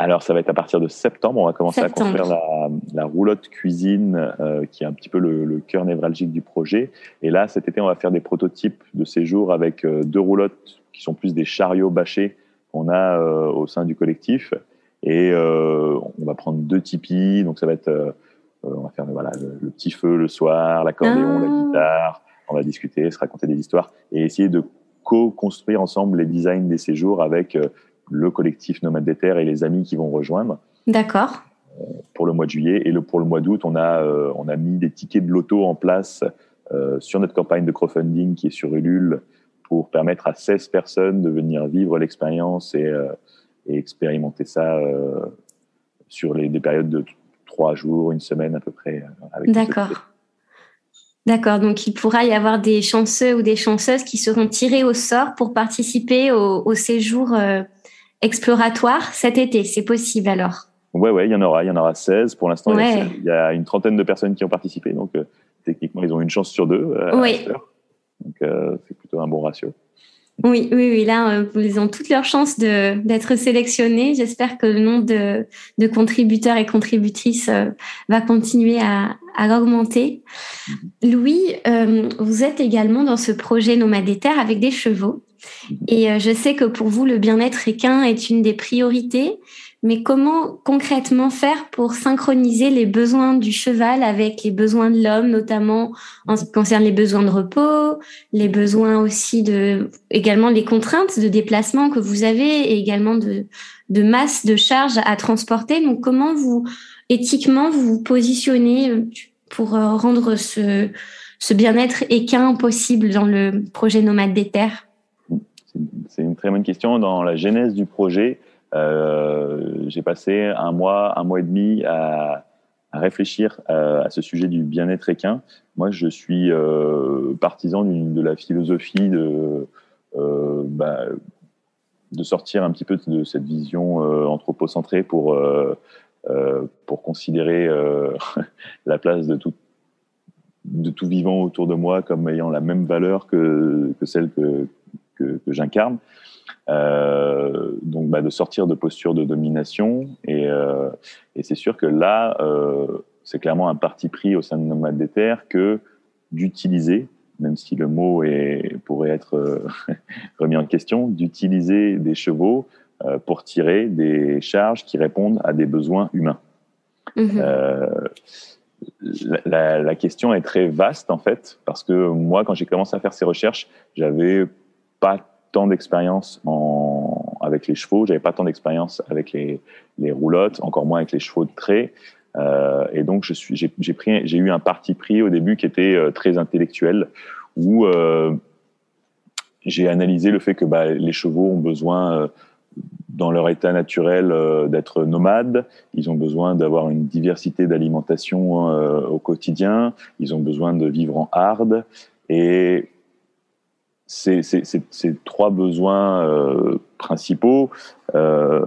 Alors, 0.00 0.22
ça 0.22 0.32
va 0.32 0.38
être 0.38 0.48
à 0.48 0.54
partir 0.54 0.80
de 0.80 0.86
septembre. 0.86 1.40
On 1.40 1.46
va 1.46 1.52
commencer 1.52 1.80
à 1.80 1.88
construire 1.88 2.26
la, 2.26 2.68
la 2.94 3.04
roulotte 3.04 3.48
cuisine, 3.48 4.32
euh, 4.38 4.64
qui 4.70 4.84
est 4.84 4.86
un 4.86 4.92
petit 4.92 5.08
peu 5.08 5.18
le, 5.18 5.44
le, 5.44 5.58
cœur 5.58 5.84
névralgique 5.84 6.30
du 6.30 6.40
projet. 6.40 6.92
Et 7.20 7.30
là, 7.30 7.48
cet 7.48 7.66
été, 7.66 7.80
on 7.80 7.86
va 7.86 7.96
faire 7.96 8.12
des 8.12 8.20
prototypes 8.20 8.84
de 8.94 9.04
séjour 9.04 9.52
avec 9.52 9.84
euh, 9.84 10.04
deux 10.04 10.20
roulottes 10.20 10.80
qui 10.92 11.02
sont 11.02 11.14
plus 11.14 11.34
des 11.34 11.44
chariots 11.44 11.90
bâchés 11.90 12.36
qu'on 12.70 12.88
a 12.88 13.18
euh, 13.18 13.50
au 13.50 13.66
sein 13.66 13.84
du 13.84 13.96
collectif. 13.96 14.54
Et 15.02 15.32
on 15.32 16.24
va 16.24 16.34
prendre 16.34 16.58
deux 16.58 16.80
tipis. 16.80 17.44
Donc, 17.44 17.58
ça 17.60 17.66
va 17.66 17.72
être, 17.72 18.14
on 18.62 18.82
va 18.82 18.90
faire 18.90 19.06
voilà, 19.06 19.30
le, 19.40 19.70
petit 19.70 19.90
feu 19.90 20.16
le 20.16 20.28
soir, 20.28 20.84
l'accordéon, 20.84 21.38
ah. 21.38 21.40
la 21.40 21.64
guitare. 21.64 22.22
On 22.48 22.54
va 22.54 22.62
discuter, 22.62 23.10
se 23.10 23.18
raconter 23.18 23.46
des 23.46 23.58
histoires 23.58 23.92
et 24.10 24.24
essayer 24.24 24.48
de 24.48 24.62
co-construire 25.04 25.82
ensemble 25.82 26.18
les 26.18 26.26
designs 26.26 26.66
des 26.66 26.78
séjours 26.78 27.22
avec 27.22 27.58
le 28.10 28.30
collectif 28.30 28.82
Nomade 28.82 29.04
des 29.04 29.14
Terres 29.14 29.38
et 29.38 29.44
les 29.44 29.64
amis 29.64 29.82
qui 29.82 29.96
vont 29.96 30.10
rejoindre. 30.10 30.58
D'accord. 30.86 31.42
Euh, 31.80 31.84
pour 32.14 32.26
le 32.26 32.32
mois 32.32 32.46
de 32.46 32.50
juillet. 32.50 32.82
Et 32.84 32.92
le, 32.92 33.02
pour 33.02 33.20
le 33.20 33.24
mois 33.24 33.40
d'août, 33.40 33.60
on, 33.64 33.76
a, 33.76 34.02
euh, 34.02 34.32
on 34.34 34.48
a 34.48 34.56
mis 34.56 34.78
des 34.78 34.90
tickets 34.90 35.24
de 35.24 35.30
loto 35.30 35.64
en 35.64 35.74
place 35.74 36.24
euh, 36.72 36.98
sur 37.00 37.20
notre 37.20 37.34
campagne 37.34 37.64
de 37.64 37.72
crowdfunding 37.72 38.34
qui 38.34 38.48
est 38.48 38.50
sur 38.50 38.74
Ulule 38.74 39.20
pour 39.62 39.90
permettre 39.90 40.26
à 40.26 40.34
16 40.34 40.68
personnes 40.68 41.22
de 41.22 41.28
venir 41.28 41.66
vivre 41.66 41.98
l'expérience 41.98 42.74
et, 42.74 42.90
et, 43.66 43.76
expérimenter 43.76 44.46
ça 44.46 44.80
sur 46.08 46.32
les, 46.32 46.48
des 46.48 46.58
périodes 46.58 46.88
de 46.88 47.04
trois 47.58 47.74
jours, 47.74 48.12
une 48.12 48.20
semaine 48.20 48.54
à 48.54 48.60
peu 48.60 48.70
près. 48.70 49.04
D'accord. 49.46 50.04
D'accord, 51.26 51.58
donc 51.58 51.86
il 51.86 51.92
pourra 51.92 52.24
y 52.24 52.32
avoir 52.32 52.60
des 52.60 52.80
chanceux 52.80 53.34
ou 53.34 53.42
des 53.42 53.56
chanceuses 53.56 54.04
qui 54.04 54.16
seront 54.16 54.46
tirés 54.46 54.84
au 54.84 54.94
sort 54.94 55.34
pour 55.36 55.52
participer 55.52 56.30
au, 56.30 56.62
au 56.64 56.74
séjour 56.74 57.36
exploratoire 58.22 59.12
cet 59.12 59.38
été. 59.38 59.64
C'est 59.64 59.84
possible 59.84 60.28
alors? 60.28 60.68
Ouais, 60.94 61.10
ouais, 61.10 61.26
il 61.26 61.32
y 61.32 61.34
en 61.34 61.42
aura. 61.42 61.64
Il 61.64 61.66
y 61.66 61.70
en 61.70 61.76
aura 61.76 61.94
16. 61.94 62.34
Pour 62.34 62.48
l'instant, 62.48 62.76
il 62.78 63.22
y 63.24 63.30
a 63.30 63.52
une 63.52 63.64
trentaine 63.64 63.96
de 63.96 64.02
personnes 64.02 64.34
qui 64.34 64.44
ont 64.44 64.48
participé. 64.48 64.92
Donc, 64.92 65.10
euh, 65.16 65.24
techniquement, 65.64 66.02
ils 66.02 66.12
ont 66.12 66.20
une 66.20 66.30
chance 66.30 66.50
sur 66.50 66.66
deux. 66.66 66.94
Euh, 66.96 67.20
oui. 67.20 67.46
Donc, 68.24 68.34
euh, 68.42 68.76
c'est 68.86 68.96
plutôt 68.96 69.20
un 69.20 69.28
bon 69.28 69.40
ratio. 69.40 69.72
Oui, 70.44 70.68
oui, 70.70 70.90
oui. 70.90 71.04
Là, 71.04 71.42
ils 71.56 71.80
ont 71.80 71.88
toutes 71.88 72.08
leurs 72.08 72.24
chances 72.24 72.58
d'être 72.58 73.36
sélectionnés. 73.36 74.14
J'espère 74.14 74.56
que 74.56 74.66
le 74.66 74.78
nombre 74.78 75.04
de, 75.04 75.46
de, 75.78 75.86
contributeurs 75.88 76.56
et 76.56 76.66
contributrices 76.66 77.50
va 78.08 78.20
continuer 78.20 78.78
à, 78.80 79.16
à 79.36 79.58
augmenter. 79.58 80.22
Mm-hmm. 81.02 81.12
Louis, 81.12 81.54
vous 82.20 82.44
êtes 82.44 82.60
également 82.60 83.02
dans 83.02 83.16
ce 83.16 83.32
projet 83.32 83.76
nomadétaire 83.76 84.38
avec 84.38 84.60
des 84.60 84.70
chevaux. 84.70 85.24
Et 85.86 86.10
euh, 86.10 86.18
je 86.18 86.32
sais 86.32 86.54
que 86.54 86.64
pour 86.64 86.88
vous, 86.88 87.04
le 87.04 87.18
bien-être 87.18 87.68
équin 87.68 88.02
est 88.02 88.30
une 88.30 88.42
des 88.42 88.54
priorités. 88.54 89.36
Mais 89.84 90.02
comment 90.02 90.58
concrètement 90.64 91.30
faire 91.30 91.70
pour 91.70 91.92
synchroniser 91.92 92.68
les 92.70 92.84
besoins 92.84 93.34
du 93.34 93.52
cheval 93.52 94.02
avec 94.02 94.42
les 94.42 94.50
besoins 94.50 94.90
de 94.90 95.00
l'homme, 95.00 95.28
notamment 95.28 95.92
en 96.26 96.36
ce 96.36 96.44
qui 96.46 96.50
concerne 96.50 96.82
les 96.82 96.90
besoins 96.90 97.22
de 97.22 97.30
repos, 97.30 98.00
les 98.32 98.48
besoins 98.48 99.00
aussi 99.00 99.44
de, 99.44 99.90
également 100.10 100.48
les 100.48 100.64
contraintes 100.64 101.20
de 101.20 101.28
déplacement 101.28 101.90
que 101.90 102.00
vous 102.00 102.24
avez 102.24 102.72
et 102.72 102.78
également 102.78 103.14
de, 103.14 103.46
de 103.88 104.02
masse 104.02 104.44
de 104.44 104.56
charges 104.56 104.98
à 105.04 105.14
transporter. 105.14 105.80
Donc, 105.80 106.00
comment 106.00 106.34
vous, 106.34 106.64
éthiquement, 107.08 107.70
vous 107.70 107.82
vous 107.82 108.02
positionnez 108.02 108.90
euh, 108.90 109.06
pour 109.48 109.76
euh, 109.76 109.94
rendre 109.94 110.34
ce, 110.34 110.88
ce 111.38 111.54
bien-être 111.54 112.02
équin 112.10 112.56
possible 112.56 113.10
dans 113.10 113.26
le 113.26 113.62
projet 113.72 114.02
Nomade 114.02 114.34
des 114.34 114.48
Terres? 114.48 114.88
C'est 116.08 116.22
une 116.22 116.34
très 116.34 116.50
bonne 116.50 116.64
question. 116.64 116.98
Dans 116.98 117.22
la 117.22 117.36
genèse 117.36 117.74
du 117.74 117.86
projet, 117.86 118.40
j'ai 118.72 120.02
passé 120.02 120.52
un 120.56 120.72
mois, 120.72 121.18
un 121.18 121.24
mois 121.24 121.40
et 121.40 121.42
demi 121.42 121.84
à, 121.84 122.44
réfléchir 122.92 123.60
à, 123.66 124.00
à, 124.00 124.10
ce 124.10 124.22
sujet 124.22 124.48
du 124.48 124.62
bien-être 124.62 125.08
équin. 125.08 125.42
Moi, 125.76 125.90
je 125.90 126.08
suis 126.08 126.50
euh, 126.50 127.34
partisan 127.40 127.84
de 127.84 128.20
la 128.20 128.34
philosophie 128.34 129.08
de, 129.08 129.66
euh, 130.16 130.62
bah, 130.66 131.04
de 132.12 132.22
sortir 132.22 132.64
un 132.64 132.72
petit 132.72 132.84
peu 132.84 132.98
de 133.06 133.24
cette 133.24 133.44
vision 133.44 134.02
euh, 134.02 134.24
anthropocentrée 134.26 135.02
pour, 135.02 135.34
euh, 135.34 135.78
euh, 136.30 136.66
pour 136.86 137.02
considérer 137.02 137.68
la 138.86 138.98
place 138.98 139.26
de 139.26 139.36
tout, 139.36 139.54
de 140.64 140.90
tout 140.90 141.06
vivant 141.06 141.42
autour 141.42 141.66
de 141.66 141.74
moi 141.74 142.02
comme 142.02 142.28
ayant 142.28 142.50
la 142.50 142.60
même 142.60 142.86
valeur 142.86 143.26
que, 143.26 143.92
que 144.00 144.06
celle 144.06 144.30
que, 144.30 144.66
que 145.16 145.52
j'incarne. 145.52 145.98
Euh, 146.68 147.72
donc, 147.82 148.08
bah, 148.08 148.20
de 148.20 148.30
sortir 148.30 148.66
de 148.66 148.74
posture 148.74 149.14
de 149.14 149.24
domination. 149.24 150.08
Et, 150.24 150.46
euh, 150.46 150.90
et 151.34 151.42
c'est 151.42 151.54
sûr 151.54 151.76
que 151.76 151.86
là, 151.86 152.36
euh, 152.40 152.86
c'est 153.24 153.38
clairement 153.38 153.68
un 153.68 153.74
parti 153.74 154.08
pris 154.08 154.36
au 154.36 154.42
sein 154.42 154.58
de 154.58 154.62
Nomade 154.62 154.98
des 154.98 155.08
Terres 155.08 155.48
que 155.48 155.80
d'utiliser, 156.30 157.08
même 157.40 157.56
si 157.56 157.74
le 157.74 157.88
mot 157.88 158.22
est, 158.22 158.76
pourrait 158.84 159.10
être 159.10 159.62
remis 160.38 160.56
en 160.56 160.66
question, 160.66 161.08
d'utiliser 161.08 161.96
des 161.96 162.14
chevaux 162.14 162.68
pour 163.26 163.44
tirer 163.44 163.86
des 163.86 164.40
charges 164.40 164.84
qui 164.84 164.98
répondent 164.98 165.40
à 165.44 165.52
des 165.52 165.66
besoins 165.66 166.10
humains. 166.12 166.40
Mmh. 167.16 167.40
La, 169.00 169.40
la, 169.46 169.82
la, 169.82 169.94
question 169.94 170.34
est 170.34 170.40
très 170.40 170.68
vaste 170.68 171.10
en 171.10 171.18
fait, 171.18 171.58
parce 171.64 171.84
que 171.84 172.08
moi, 172.08 172.44
quand 172.44 172.54
j'ai 172.54 172.66
commencé 172.66 172.94
à 172.96 173.00
faire 173.00 173.12
ces 173.12 173.24
recherches, 173.24 173.68
j'avais 173.96 174.46
pas 175.00 175.37
tant 175.52 175.66
d'expérience 175.66 176.40
en, 176.44 177.36
avec 177.40 177.66
les 177.66 177.74
chevaux, 177.74 178.06
j'avais 178.06 178.20
pas 178.20 178.32
tant 178.32 178.44
d'expérience 178.44 179.02
avec 179.10 179.32
les, 179.32 179.60
les 179.98 180.12
roulottes, 180.12 180.60
encore 180.62 180.86
moins 180.86 180.98
avec 180.98 181.12
les 181.12 181.20
chevaux 181.20 181.44
de 181.44 181.50
trait. 181.54 181.92
Euh, 182.36 182.86
et 182.92 183.02
donc, 183.02 183.24
j'ai, 183.24 184.36
eu 184.36 184.50
un 184.50 184.58
parti 184.58 184.94
pris 184.94 185.22
au 185.22 185.28
début 185.28 185.56
qui 185.56 185.66
était 185.66 185.94
euh, 185.94 186.10
très 186.10 186.38
intellectuel, 186.38 187.08
où 187.56 187.86
euh, 187.86 188.34
j'ai 189.64 189.88
analysé 189.88 190.30
le 190.30 190.38
fait 190.38 190.54
que 190.54 190.64
bah, 190.64 190.86
les 190.86 191.12
chevaux 191.12 191.52
ont 191.52 191.58
besoin, 191.58 192.30
dans 193.08 193.32
leur 193.32 193.48
état 193.48 193.72
naturel, 193.72 194.32
d'être 194.68 195.04
nomades. 195.04 195.66
Ils 195.94 196.08
ont 196.10 196.14
besoin 196.14 196.54
d'avoir 196.54 196.88
une 196.90 197.06
diversité 197.06 197.66
d'alimentation 197.66 198.66
au 199.08 199.18
quotidien. 199.18 199.92
Ils 200.20 200.34
ont 200.34 200.38
besoin 200.38 200.72
de 200.74 200.86
vivre 200.86 201.18
en 201.18 201.28
hard. 201.32 201.84
Et 202.28 202.88
ces, 204.08 204.42
trois 205.24 205.50
besoins 205.50 206.26
euh, 206.26 206.78
principaux, 206.96 207.70
euh, 208.14 208.64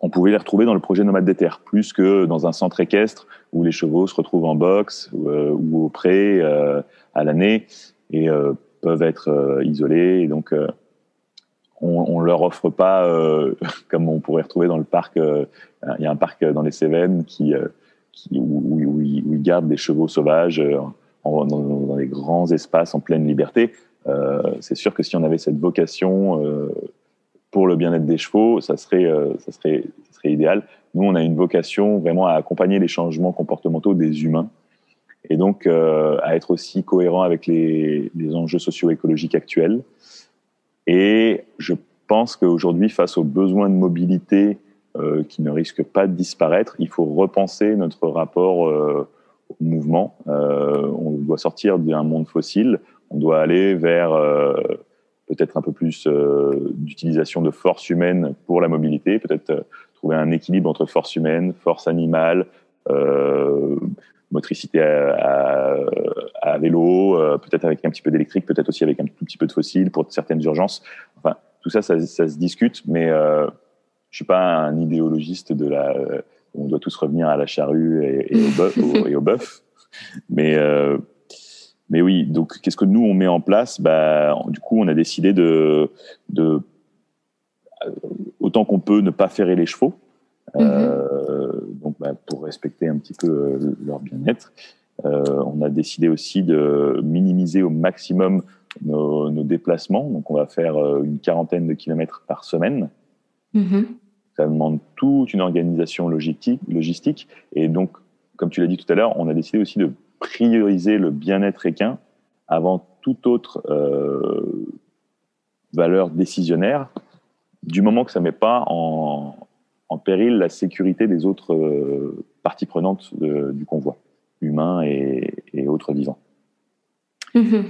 on 0.00 0.08
pouvait 0.08 0.30
les 0.30 0.36
retrouver 0.36 0.64
dans 0.64 0.74
le 0.74 0.80
projet 0.80 1.04
Nomade 1.04 1.26
des 1.26 1.34
Terres, 1.34 1.60
plus 1.64 1.92
que 1.92 2.24
dans 2.24 2.46
un 2.46 2.52
centre 2.52 2.80
équestre 2.80 3.26
où 3.52 3.62
les 3.62 3.72
chevaux 3.72 4.06
se 4.06 4.14
retrouvent 4.14 4.46
en 4.46 4.54
boxe 4.54 5.10
ou, 5.12 5.28
euh, 5.28 5.50
ou 5.50 5.84
au 5.84 5.88
pré 5.90 6.40
à 7.14 7.24
l'année 7.24 7.66
et 8.10 8.28
peuvent 8.80 9.02
être 9.02 9.60
isolés. 9.64 10.20
Et 10.22 10.28
donc, 10.28 10.54
on, 11.80 12.04
on 12.08 12.20
leur 12.20 12.42
offre 12.42 12.70
pas, 12.70 13.06
comme 13.88 14.08
on 14.08 14.20
pourrait 14.20 14.42
retrouver 14.42 14.68
dans 14.68 14.78
le 14.78 14.84
parc, 14.84 15.16
il 15.16 16.02
y 16.02 16.06
a 16.06 16.10
un 16.10 16.16
parc 16.16 16.42
dans 16.44 16.62
les 16.62 16.70
Cévennes 16.70 17.24
qui, 17.24 17.54
où, 18.32 19.00
ils 19.02 19.42
gardent 19.42 19.68
des 19.68 19.76
chevaux 19.76 20.08
sauvages 20.08 20.62
dans, 21.24 21.44
dans 21.44 21.96
des 21.96 22.06
grands 22.06 22.50
espaces 22.50 22.94
en 22.94 23.00
pleine 23.00 23.26
liberté 23.26 23.72
c'est 24.60 24.74
sûr 24.74 24.94
que 24.94 25.02
si 25.02 25.16
on 25.16 25.22
avait 25.22 25.38
cette 25.38 25.58
vocation 25.58 26.44
euh, 26.44 26.72
pour 27.50 27.66
le 27.66 27.76
bien-être 27.76 28.06
des 28.06 28.18
chevaux, 28.18 28.60
ça 28.60 28.76
serait, 28.76 29.04
euh, 29.04 29.36
ça, 29.38 29.52
serait, 29.52 29.84
ça 30.04 30.12
serait 30.12 30.32
idéal. 30.32 30.64
Nous, 30.94 31.04
on 31.04 31.14
a 31.14 31.22
une 31.22 31.36
vocation 31.36 31.98
vraiment 31.98 32.26
à 32.26 32.32
accompagner 32.32 32.78
les 32.78 32.88
changements 32.88 33.32
comportementaux 33.32 33.94
des 33.94 34.24
humains 34.24 34.48
et 35.30 35.36
donc 35.36 35.66
euh, 35.66 36.18
à 36.22 36.36
être 36.36 36.50
aussi 36.50 36.84
cohérent 36.84 37.22
avec 37.22 37.46
les, 37.46 38.10
enjeux 38.34 38.58
socio-écologiques 38.58 39.34
actuels. 39.34 39.82
Et 40.86 41.44
je 41.58 41.74
pense 42.06 42.36
qu'aujourd'hui, 42.36 42.88
face 42.88 43.18
aux 43.18 43.24
besoins 43.24 43.68
de 43.68 43.74
mobilité 43.74 44.58
euh, 44.96 45.22
qui 45.28 45.42
ne 45.42 45.50
risquent 45.50 45.84
pas 45.84 46.06
de 46.06 46.14
disparaître, 46.14 46.76
il 46.78 46.88
faut 46.88 47.04
repenser 47.04 47.76
notre 47.76 48.08
rapport 48.08 48.68
euh, 48.68 49.06
au 49.50 49.64
mouvement. 49.64 50.16
Euh, 50.28 50.86
on 50.98 51.12
doit 51.12 51.38
sortir 51.38 51.78
d'un 51.78 52.02
monde 52.02 52.26
fossile, 52.26 52.80
on 53.10 53.18
doit 53.18 53.40
aller 53.40 53.74
vers 53.74 54.10
peut-être 55.26 55.56
un 55.56 55.62
peu 55.62 55.72
plus 55.72 56.06
d'utilisation 56.74 57.42
de 57.42 57.50
force 57.50 57.90
humaine 57.90 58.34
pour 58.46 58.60
la 58.60 58.68
mobilité, 58.68 59.18
peut-être 59.18 59.66
trouver 59.94 60.16
un 60.16 60.30
équilibre 60.30 60.68
entre 60.70 60.86
force 60.86 61.16
humaine, 61.16 61.52
force 61.52 61.88
animale, 61.88 62.46
motricité 64.30 64.80
à, 64.80 66.58
vélo, 66.58 67.18
peut-être 67.42 67.64
avec 67.64 67.84
un 67.84 67.90
petit 67.90 68.02
peu 68.02 68.10
d'électrique, 68.10 68.46
peut-être 68.46 68.68
aussi 68.68 68.84
avec 68.84 69.00
un 69.00 69.04
tout 69.04 69.24
petit 69.24 69.38
peu 69.38 69.46
de 69.46 69.52
fossile 69.52 69.90
pour 69.90 70.06
certaines 70.10 70.42
urgences. 70.42 70.82
Enfin, 71.16 71.36
tout 71.62 71.70
ça, 71.70 71.82
ça, 71.82 71.98
se 71.98 72.38
discute, 72.38 72.82
mais 72.86 73.08
je 74.10 74.16
suis 74.16 74.24
pas 74.24 74.56
un 74.56 74.78
idéologiste 74.80 75.52
de 75.52 75.68
la. 75.68 75.94
on 76.54 76.66
doit 76.66 76.78
tous 76.78 76.96
revenir 76.96 77.28
à 77.28 77.36
la 77.36 77.46
charrue 77.46 78.04
et, 78.04 78.36
et 78.36 79.14
au 79.16 79.20
bœuf. 79.20 79.62
Mais 80.28 80.56
euh, 80.56 80.98
mais 81.90 82.02
oui, 82.02 82.24
donc 82.24 82.60
qu'est-ce 82.60 82.76
que 82.76 82.84
nous 82.84 83.02
on 83.02 83.14
met 83.14 83.26
en 83.26 83.40
place? 83.40 83.80
Bah, 83.80 84.36
du 84.48 84.60
coup, 84.60 84.80
on 84.80 84.88
a 84.88 84.94
décidé 84.94 85.32
de, 85.32 85.90
de 86.28 86.60
euh, 87.86 87.90
autant 88.40 88.64
qu'on 88.64 88.80
peut 88.80 89.00
ne 89.00 89.10
pas 89.10 89.28
ferrer 89.28 89.56
les 89.56 89.66
chevaux. 89.66 89.94
Euh, 90.56 91.52
mm-hmm. 91.52 91.80
donc, 91.82 91.96
bah, 91.98 92.14
pour 92.26 92.44
respecter 92.44 92.88
un 92.88 92.98
petit 92.98 93.14
peu 93.14 93.58
leur 93.84 94.00
bien-être, 94.00 94.52
on 95.04 95.62
a 95.62 95.68
décidé 95.68 96.08
aussi 96.08 96.42
de 96.42 97.00
minimiser 97.04 97.62
au 97.62 97.70
maximum 97.70 98.42
nos, 98.82 99.30
nos, 99.30 99.44
déplacements. 99.44 100.10
Donc, 100.10 100.30
on 100.30 100.34
va 100.34 100.46
faire 100.46 100.76
une 101.02 101.20
quarantaine 101.20 101.68
de 101.68 101.74
kilomètres 101.74 102.24
par 102.26 102.44
semaine. 102.44 102.88
Mm-hmm. 103.54 103.84
Ça 104.36 104.46
demande 104.46 104.78
toute 104.96 105.32
une 105.32 105.40
organisation 105.40 106.08
logistique, 106.08 106.60
logistique. 106.68 107.28
Et 107.54 107.68
donc, 107.68 107.92
comme 108.36 108.50
tu 108.50 108.60
l'as 108.60 108.66
dit 108.66 108.76
tout 108.76 108.90
à 108.92 108.94
l'heure, 108.94 109.18
on 109.18 109.28
a 109.28 109.34
décidé 109.34 109.58
aussi 109.58 109.78
de 109.78 109.90
prioriser 110.18 110.98
le 110.98 111.10
bien-être 111.10 111.66
équin 111.66 111.98
avant 112.46 112.86
toute 113.02 113.26
autre 113.26 113.62
euh, 113.70 114.66
valeur 115.72 116.10
décisionnaire, 116.10 116.88
du 117.62 117.82
moment 117.82 118.04
que 118.04 118.12
ça 118.12 118.20
ne 118.20 118.24
met 118.24 118.32
pas 118.32 118.64
en, 118.66 119.34
péril 120.04 120.38
la 120.38 120.48
sécurité 120.48 121.06
des 121.08 121.26
autres 121.26 121.54
euh, 121.54 122.24
parties 122.42 122.66
prenantes 122.66 123.10
du 123.14 123.64
convoi, 123.64 123.96
humains 124.40 124.82
et, 124.82 125.34
autres 125.66 125.92
vivants. 125.92 126.18
Mm-hmm. 127.34 127.64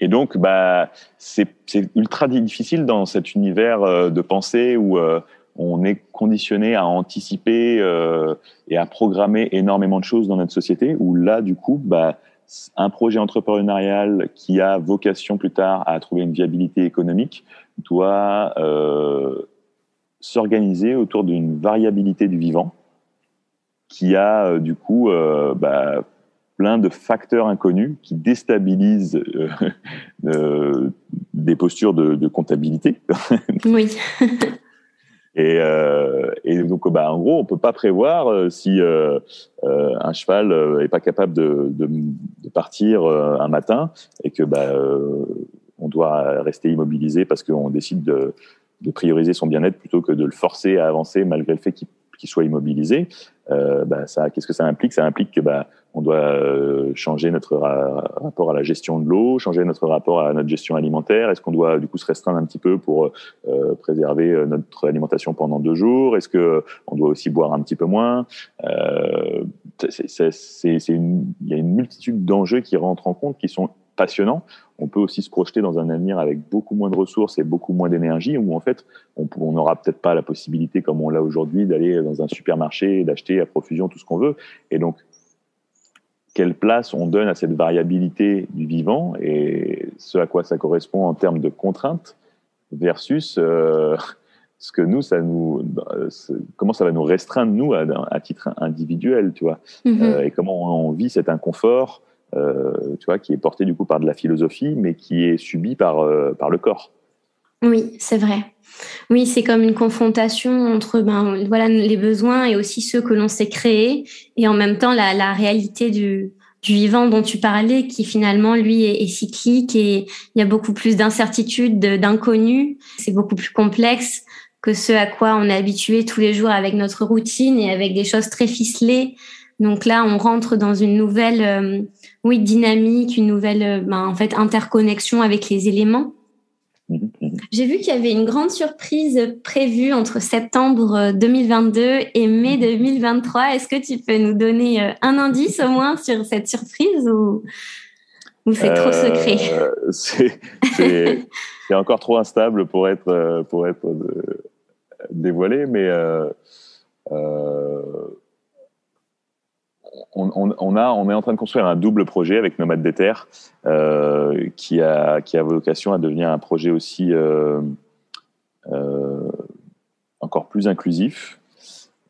Et 0.00 0.08
donc, 0.08 0.36
bah, 0.36 0.90
c'est 1.18 1.48
ultra 1.94 2.28
difficile 2.28 2.86
dans 2.86 3.06
cet 3.06 3.34
univers 3.34 3.82
euh, 3.82 4.10
de 4.10 4.20
pensée 4.20 4.76
où 4.76 4.98
euh, 4.98 5.20
on 5.56 5.84
est 5.84 6.02
conditionné 6.12 6.74
à 6.74 6.86
anticiper 6.86 7.78
euh, 7.80 8.34
et 8.68 8.76
à 8.76 8.86
programmer 8.86 9.48
énormément 9.52 10.00
de 10.00 10.04
choses 10.04 10.28
dans 10.28 10.36
notre 10.36 10.52
société, 10.52 10.96
où 10.98 11.14
là, 11.14 11.42
du 11.42 11.54
coup, 11.54 11.80
bah, 11.84 12.18
un 12.76 12.90
projet 12.90 13.18
entrepreneurial 13.18 14.28
qui 14.34 14.60
a 14.60 14.78
vocation 14.78 15.38
plus 15.38 15.50
tard 15.50 15.84
à 15.86 15.98
trouver 16.00 16.22
une 16.22 16.32
viabilité 16.32 16.84
économique 16.84 17.44
doit 17.78 18.54
s'organiser 20.20 20.94
autour 20.94 21.24
d'une 21.24 21.58
variabilité 21.58 22.28
du 22.28 22.36
vivant 22.36 22.74
qui 23.88 24.16
a, 24.16 24.58
du 24.58 24.74
coup, 24.74 25.10
bah, 25.56 26.02
plein 26.62 26.78
de 26.78 26.88
facteurs 26.88 27.48
inconnus 27.48 27.96
qui 28.02 28.14
déstabilisent 28.14 29.16
euh, 29.16 29.48
euh, 30.26 30.90
des 31.34 31.56
postures 31.56 31.92
de, 31.92 32.28
comptabilité. 32.28 33.00
oui. 33.64 33.96
Et, 35.34 35.56
euh, 35.58 36.30
et, 36.44 36.62
donc, 36.62 36.90
bah, 36.92 37.12
en 37.12 37.18
gros, 37.18 37.38
on 37.38 37.44
peut 37.44 37.56
pas 37.56 37.72
prévoir 37.72 38.50
si 38.50 38.80
un 39.62 40.12
cheval 40.12 40.80
est 40.82 40.88
pas 40.88 41.00
capable 41.00 41.32
de, 41.32 42.50
partir 42.52 43.04
un 43.04 43.48
matin 43.48 43.90
et 44.24 44.30
que 44.30 44.42
bah, 44.42 44.72
on 45.78 45.88
doit 45.88 46.42
rester 46.42 46.70
immobilisé 46.70 47.24
parce 47.24 47.42
qu'on 47.42 47.70
décide 47.70 48.02
de, 48.02 48.34
de 48.82 48.90
prioriser 48.90 49.32
son 49.32 49.46
bien-être 49.46 49.78
plutôt 49.78 50.02
que 50.02 50.12
de 50.12 50.24
le 50.24 50.32
forcer 50.32 50.76
à 50.78 50.88
avancer 50.88 51.24
malgré 51.24 51.54
le 51.54 51.60
fait 51.60 51.72
qu'il 51.72 52.28
soit 52.28 52.44
immobilisé. 52.44 53.08
Bah, 53.48 54.06
ça, 54.06 54.30
qu'est-ce 54.30 54.46
que 54.46 54.52
ça 54.52 54.64
implique? 54.64 54.92
Ça 54.92 55.04
implique 55.04 55.32
que 55.32 55.40
bah, 55.40 55.66
on 55.94 56.00
doit 56.00 56.16
euh, 56.16 56.92
changer 56.94 57.30
notre 57.30 57.56
rapport 57.56 58.50
à 58.50 58.54
la 58.54 58.62
gestion 58.62 58.98
de 58.98 59.08
l'eau, 59.08 59.38
changer 59.38 59.64
notre 59.64 59.86
rapport 59.86 60.20
à 60.20 60.32
notre 60.32 60.48
gestion 60.48 60.76
alimentaire. 60.76 61.30
Est-ce 61.30 61.40
qu'on 61.40 61.52
doit 61.52 61.78
du 61.78 61.86
coup 61.86 61.98
se 61.98 62.06
restreindre 62.06 62.38
un 62.38 62.44
petit 62.44 62.58
peu 62.58 62.78
pour 62.78 63.12
euh, 63.46 63.74
préserver 63.74 64.30
euh, 64.30 64.46
notre 64.46 64.88
alimentation 64.88 65.34
pendant 65.34 65.58
deux 65.58 65.74
jours? 65.74 66.16
Est-ce 66.16 66.28
que 66.28 66.64
on 66.86 66.96
doit 66.96 67.08
aussi 67.08 67.30
boire 67.30 67.52
un 67.52 67.60
petit 67.60 67.76
peu 67.76 67.84
moins? 67.84 68.26
Euh, 68.64 69.44
Il 69.82 71.48
y 71.48 71.54
a 71.54 71.56
une 71.56 71.74
multitude 71.74 72.24
d'enjeux 72.24 72.60
qui 72.60 72.76
rentrent 72.76 73.06
en 73.06 73.14
compte, 73.14 73.38
qui 73.38 73.48
sont 73.48 73.70
passionnants. 74.02 74.42
On 74.78 74.88
peut 74.88 74.98
aussi 74.98 75.22
se 75.22 75.30
projeter 75.30 75.60
dans 75.60 75.78
un 75.78 75.88
avenir 75.88 76.18
avec 76.18 76.40
beaucoup 76.50 76.74
moins 76.74 76.90
de 76.90 76.96
ressources 76.96 77.38
et 77.38 77.44
beaucoup 77.44 77.72
moins 77.72 77.88
d'énergie, 77.88 78.36
où 78.36 78.52
en 78.52 78.58
fait, 78.58 78.84
on 79.16 79.52
n'aura 79.52 79.76
peut-être 79.76 80.00
pas 80.00 80.14
la 80.14 80.22
possibilité, 80.22 80.82
comme 80.82 81.00
on 81.00 81.08
l'a 81.08 81.22
aujourd'hui, 81.22 81.66
d'aller 81.66 82.02
dans 82.02 82.20
un 82.20 82.26
supermarché 82.26 83.00
et 83.00 83.04
d'acheter 83.04 83.40
à 83.40 83.46
profusion 83.46 83.86
tout 83.88 84.00
ce 84.00 84.04
qu'on 84.04 84.18
veut. 84.18 84.34
Et 84.72 84.80
donc, 84.80 84.96
quelle 86.34 86.54
place 86.54 86.94
on 86.94 87.06
donne 87.06 87.28
à 87.28 87.36
cette 87.36 87.52
variabilité 87.52 88.48
du 88.50 88.66
vivant 88.66 89.14
et 89.20 89.88
ce 89.98 90.18
à 90.18 90.26
quoi 90.26 90.42
ça 90.42 90.58
correspond 90.58 91.04
en 91.06 91.14
termes 91.14 91.38
de 91.38 91.48
contraintes 91.48 92.16
versus 92.72 93.36
euh, 93.38 93.96
ce 94.58 94.72
que 94.72 94.82
nous, 94.82 95.02
ça 95.02 95.20
nous, 95.20 95.64
comment 96.56 96.72
ça 96.72 96.84
va 96.84 96.90
nous 96.92 97.04
restreindre 97.04 97.52
nous 97.52 97.72
à, 97.74 98.20
titre 98.20 98.50
individuel, 98.56 99.32
tu 99.32 99.44
vois, 99.44 99.60
mm-hmm. 99.84 100.02
euh, 100.02 100.24
et 100.24 100.30
comment 100.32 100.86
on 100.86 100.92
vit 100.92 101.10
cet 101.10 101.28
inconfort, 101.28 102.00
euh, 102.00 102.11
tu 102.32 103.04
vois, 103.06 103.18
qui 103.18 103.32
est 103.32 103.38
porté 103.38 103.64
du 103.64 103.74
coup 103.74 103.84
par 103.84 104.00
de 104.00 104.06
la 104.06 104.14
philosophie, 104.14 104.74
mais 104.76 104.94
qui 104.94 105.24
est 105.24 105.36
subi 105.36 105.76
par 105.76 106.06
par 106.38 106.50
le 106.50 106.58
corps. 106.58 106.92
Oui, 107.62 107.94
c'est 107.98 108.18
vrai. 108.18 108.44
Oui, 109.10 109.26
c'est 109.26 109.42
comme 109.42 109.62
une 109.62 109.74
confrontation 109.74 110.66
entre 110.66 111.00
ben, 111.00 111.44
voilà, 111.46 111.68
les 111.68 111.96
besoins 111.96 112.46
et 112.46 112.56
aussi 112.56 112.80
ceux 112.80 113.00
que 113.00 113.14
l'on 113.14 113.28
s'est 113.28 113.48
créés, 113.48 114.04
et 114.36 114.48
en 114.48 114.54
même 114.54 114.78
temps 114.78 114.94
la, 114.94 115.14
la 115.14 115.32
réalité 115.32 115.90
du, 115.90 116.32
du 116.62 116.74
vivant 116.74 117.08
dont 117.08 117.22
tu 117.22 117.38
parlais, 117.38 117.86
qui 117.86 118.04
finalement, 118.04 118.54
lui, 118.54 118.84
est, 118.84 119.02
est 119.02 119.08
cyclique 119.08 119.76
et 119.76 120.06
il 120.34 120.38
y 120.38 120.42
a 120.42 120.46
beaucoup 120.46 120.72
plus 120.72 120.96
d'incertitudes, 120.96 121.78
d'inconnus. 121.78 122.78
C'est 122.98 123.12
beaucoup 123.12 123.34
plus 123.34 123.50
complexe 123.50 124.22
que 124.60 124.74
ce 124.74 124.92
à 124.92 125.06
quoi 125.06 125.36
on 125.36 125.44
est 125.44 125.56
habitué 125.56 126.04
tous 126.04 126.20
les 126.20 126.34
jours 126.34 126.50
avec 126.50 126.74
notre 126.74 127.04
routine 127.04 127.58
et 127.58 127.72
avec 127.72 127.94
des 127.94 128.04
choses 128.04 128.30
très 128.30 128.46
ficelées. 128.46 129.16
Donc 129.62 129.84
là, 129.84 130.04
on 130.04 130.18
rentre 130.18 130.56
dans 130.56 130.74
une 130.74 130.96
nouvelle, 130.96 131.40
euh, 131.40 131.82
oui, 132.24 132.40
dynamique, 132.40 133.16
une 133.16 133.28
nouvelle, 133.28 133.62
euh, 133.62 133.80
ben, 133.80 134.04
en 134.08 134.14
fait, 134.14 134.34
interconnexion 134.34 135.22
avec 135.22 135.48
les 135.50 135.68
éléments. 135.68 136.14
Mhm. 136.88 137.10
J'ai 137.52 137.66
vu 137.66 137.76
qu'il 137.76 137.94
y 137.94 137.96
avait 137.96 138.10
une 138.10 138.24
grande 138.24 138.50
surprise 138.50 139.36
prévue 139.44 139.92
entre 139.92 140.20
septembre 140.20 141.12
2022 141.12 141.80
euh, 141.80 142.00
et 142.12 142.26
mai 142.26 142.56
2023. 142.56 143.54
Est-ce 143.54 143.68
que 143.68 143.80
tu 143.80 144.02
peux 144.02 144.18
nous 144.18 144.34
donner 144.34 144.94
un 145.00 145.16
indice 145.16 145.60
au 145.60 145.68
moins 145.68 145.96
sur 145.96 146.26
cette 146.26 146.48
surprise 146.48 147.08
ou, 147.08 147.44
c'est 148.52 148.74
trop 148.74 148.90
secret? 148.90 149.36
C'est 151.68 151.74
encore 151.74 152.00
trop 152.00 152.18
instable 152.18 152.66
pour 152.66 152.88
être, 152.88 153.44
pour 153.48 153.68
être 153.68 153.86
dévoilé, 155.12 155.66
mais 155.66 155.88
on, 160.14 160.76
a, 160.76 160.90
on 160.90 161.10
est 161.10 161.14
en 161.14 161.22
train 161.22 161.32
de 161.32 161.38
construire 161.38 161.66
un 161.66 161.76
double 161.76 162.04
projet 162.04 162.36
avec 162.36 162.58
Nomade 162.58 162.82
des 162.82 162.92
Terres 162.92 163.28
euh, 163.64 164.48
qui, 164.56 164.80
a, 164.80 165.20
qui 165.22 165.38
a 165.38 165.42
vocation 165.42 165.92
à 165.92 165.98
devenir 165.98 166.30
un 166.30 166.38
projet 166.38 166.70
aussi 166.70 167.12
euh, 167.12 167.60
euh, 168.70 169.30
encore 170.20 170.48
plus 170.48 170.68
inclusif. 170.68 171.38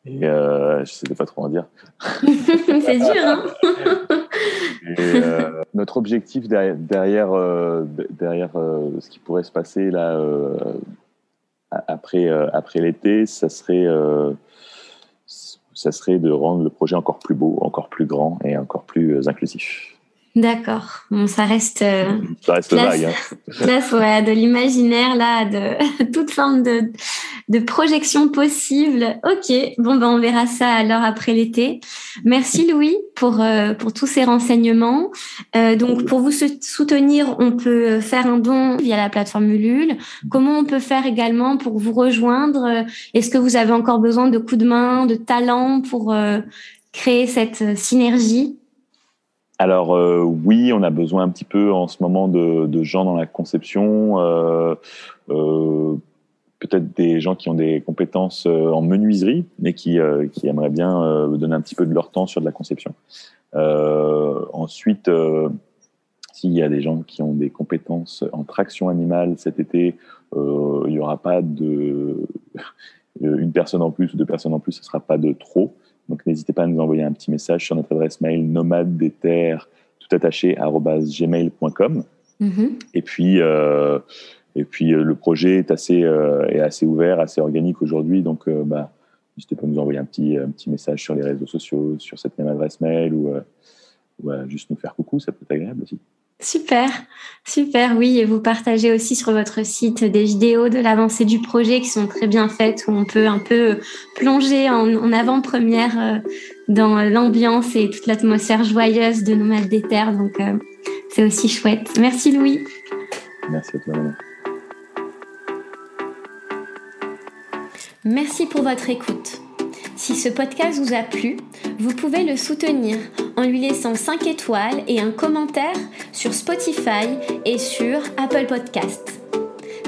Et 0.05 0.19
je 0.19 0.79
ne 0.79 0.85
sais 0.85 1.15
pas 1.15 1.25
trop 1.25 1.43
en 1.43 1.49
dire. 1.49 1.65
C'est 2.81 2.97
dur, 2.97 3.23
hein 3.23 3.41
Notre 5.73 5.95
objectif 5.95 6.49
derrière, 6.49 6.75
derrière, 6.75 7.31
derrière 8.09 8.49
ce 8.99 9.09
qui 9.09 9.19
pourrait 9.19 9.43
se 9.43 9.51
passer 9.51 9.91
là 9.91 10.21
après, 11.71 12.27
après 12.51 12.81
l'été, 12.81 13.25
ça 13.25 13.47
serait 13.47 13.87
ça 15.73 15.91
serait 15.91 16.19
de 16.19 16.31
rendre 16.31 16.63
le 16.63 16.69
projet 16.69 16.95
encore 16.95 17.19
plus 17.19 17.35
beau, 17.35 17.57
encore 17.61 17.89
plus 17.89 18.05
grand 18.05 18.39
et 18.43 18.57
encore 18.57 18.83
plus 18.83 19.15
euh, 19.17 19.27
inclusif. 19.27 19.92
D'accord. 20.35 21.03
Bon, 21.11 21.27
ça 21.27 21.45
reste. 21.45 21.83
Euh, 21.83 22.17
ça 22.41 22.53
reste 22.53 22.73
vague. 22.73 23.05
Hein. 23.05 23.81
ouais, 23.93 24.23
de 24.23 24.31
l'imaginaire 24.31 25.15
là, 25.15 25.45
de 25.45 26.03
toute 26.11 26.31
forme 26.31 26.63
de, 26.63 26.91
de 27.49 27.59
projection 27.59 28.29
possible. 28.29 29.19
Ok. 29.23 29.55
Bon 29.77 29.95
ben 29.97 30.07
on 30.07 30.19
verra 30.19 30.47
ça 30.47 30.69
alors 30.69 31.03
après 31.03 31.33
l'été. 31.33 31.81
Merci 32.25 32.67
Louis 32.67 32.97
pour, 33.13 33.41
euh, 33.41 33.75
pour 33.75 33.93
tous 33.93 34.07
ces 34.07 34.23
renseignements. 34.23 35.11
Euh, 35.55 35.75
donc 35.75 36.05
pour 36.05 36.21
vous 36.21 36.31
soutenir, 36.31 37.35
on 37.37 37.51
peut 37.51 37.99
faire 37.99 38.25
un 38.25 38.39
don 38.39 38.77
via 38.77 38.97
la 38.97 39.09
plateforme 39.09 39.51
Ulule. 39.51 39.97
Comment 40.31 40.57
on 40.57 40.65
peut 40.65 40.79
faire 40.79 41.05
également 41.05 41.57
pour 41.57 41.77
vous 41.77 41.93
rejoindre? 41.93 42.85
Est-ce 43.13 43.29
que 43.29 43.37
vous 43.37 43.55
avez 43.55 43.71
encore 43.71 43.99
besoin 43.99 44.29
de 44.29 44.39
coups 44.39 44.57
de 44.57 44.65
main, 44.65 45.05
de 45.05 45.13
talent 45.13 45.81
pour 45.81 46.15
créer 46.91 47.27
cette 47.27 47.77
synergie? 47.77 48.57
Alors 49.59 49.91
oui, 50.25 50.73
on 50.73 50.83
a 50.83 50.89
besoin 50.89 51.23
un 51.23 51.29
petit 51.29 51.45
peu 51.45 51.71
en 51.71 51.87
ce 51.87 52.01
moment 52.01 52.27
de, 52.27 52.83
gens 52.83 53.05
dans 53.05 53.15
la 53.15 53.25
conception. 53.25 54.19
Euh, 54.19 54.75
peut-être 56.63 56.95
des 56.95 57.19
gens 57.19 57.35
qui 57.35 57.49
ont 57.49 57.53
des 57.53 57.81
compétences 57.81 58.45
euh, 58.47 58.71
en 58.71 58.81
menuiserie 58.81 59.45
et 59.63 59.73
qui, 59.73 59.99
euh, 59.99 60.27
qui 60.27 60.47
aimeraient 60.47 60.69
bien 60.69 61.03
euh, 61.03 61.27
donner 61.35 61.55
un 61.55 61.61
petit 61.61 61.75
peu 61.75 61.85
de 61.85 61.93
leur 61.93 62.09
temps 62.09 62.25
sur 62.25 62.39
de 62.39 62.45
la 62.45 62.51
conception. 62.51 62.93
ensuite, 63.53 65.11
s'il 66.31 66.53
y 66.53 66.63
a 66.63 66.69
des 66.69 66.81
gens 66.81 67.01
qui 67.01 67.21
ont 67.21 67.33
des 67.33 67.49
compétences 67.49 68.23
en 68.31 68.43
traction 68.43 68.89
animale 68.89 69.35
cet 69.37 69.59
été, 69.59 69.95
il 70.35 70.91
n'y 70.91 70.99
aura 70.99 71.17
pas 71.17 71.41
de 71.41 72.25
une 73.21 73.51
personne 73.51 73.81
en 73.81 73.91
plus 73.91 74.13
ou 74.13 74.17
deux 74.17 74.25
personnes 74.25 74.53
en 74.53 74.59
plus, 74.59 74.71
ce 74.71 74.81
ne 74.81 74.85
sera 74.85 74.99
pas 74.99 75.17
de 75.17 75.33
trop. 75.33 75.75
Donc 76.09 76.25
n'hésitez 76.25 76.53
pas 76.53 76.63
à 76.63 76.67
nous 76.67 76.79
envoyer 76.79 77.03
un 77.03 77.11
petit 77.11 77.31
message 77.31 77.65
sur 77.65 77.75
notre 77.75 77.91
adresse 77.93 78.21
mail 78.21 78.45
nomade 78.45 78.97
des 78.97 79.09
terres 79.09 79.69
tout 79.99 80.15
attaché 80.15 80.55
gmail.com. 80.55 82.03
Mm-hmm. 82.41 82.69
Et 82.93 83.01
puis 83.01 83.41
et 84.55 84.65
puis 84.65 84.93
euh, 84.93 85.03
le 85.03 85.15
projet 85.15 85.57
est 85.57 85.71
assez, 85.71 86.03
euh, 86.03 86.47
est 86.47 86.59
assez 86.59 86.85
ouvert, 86.85 87.19
assez 87.19 87.41
organique 87.41 87.81
aujourd'hui. 87.81 88.21
Donc, 88.21 88.47
euh, 88.47 88.63
bah, 88.63 88.91
n'hésitez 89.35 89.55
pas 89.55 89.63
à 89.63 89.67
nous 89.67 89.79
envoyer 89.79 89.99
un 89.99 90.05
petit, 90.05 90.37
un 90.37 90.49
petit 90.49 90.69
message 90.69 91.01
sur 91.01 91.15
les 91.15 91.23
réseaux 91.23 91.47
sociaux, 91.47 91.95
sur 91.99 92.19
cette 92.19 92.37
même 92.37 92.47
adresse 92.47 92.79
mail 92.79 93.13
ou, 93.13 93.33
ou 94.21 94.31
juste 94.47 94.69
nous 94.69 94.75
faire 94.75 94.93
coucou, 94.93 95.19
ça 95.19 95.31
peut 95.31 95.39
être 95.43 95.51
agréable 95.51 95.83
aussi. 95.83 95.97
Super, 96.39 96.89
super, 97.45 97.95
oui, 97.97 98.19
et 98.19 98.25
vous 98.25 98.41
partagez 98.41 98.91
aussi 98.91 99.15
sur 99.15 99.31
votre 99.31 99.65
site 99.65 100.03
des 100.03 100.23
vidéos 100.23 100.67
de 100.67 100.79
l'avancée 100.79 101.25
du 101.25 101.39
projet 101.39 101.79
qui 101.79 101.87
sont 101.87 102.07
très 102.07 102.27
bien 102.27 102.49
faites, 102.49 102.83
où 102.87 102.91
on 102.91 103.05
peut 103.05 103.27
un 103.27 103.39
peu 103.39 103.79
plonger 104.15 104.69
en, 104.69 105.13
avant-première 105.13 106.21
dans 106.67 107.01
l'ambiance 107.03 107.75
et 107.75 107.89
toute 107.89 108.07
l'atmosphère 108.07 108.63
joyeuse 108.63 109.23
de 109.23 109.35
Nomades 109.35 109.69
des 109.69 109.81
Terres, 109.81 110.11
donc 110.11 110.37
c'est 111.09 111.23
aussi 111.23 111.47
chouette. 111.47 111.97
Merci 111.99 112.31
Louis. 112.31 112.59
Merci 113.49 113.77
à 113.77 113.79
toi. 113.79 113.93
Merci 118.05 118.47
pour 118.47 118.63
votre 118.63 118.89
écoute. 118.89 119.39
Si 119.95 120.15
ce 120.15 120.29
podcast 120.29 120.79
vous 120.79 120.93
a 120.93 121.03
plu, 121.03 121.37
vous 121.79 121.93
pouvez 121.93 122.23
le 122.23 122.35
soutenir 122.35 122.97
en 123.37 123.43
lui 123.43 123.61
laissant 123.61 123.95
5 123.95 124.25
étoiles 124.27 124.83
et 124.87 124.99
un 124.99 125.11
commentaire 125.11 125.77
sur 126.11 126.33
Spotify 126.33 127.07
et 127.45 127.57
sur 127.57 127.99
Apple 128.17 128.47
Podcasts. 128.47 129.19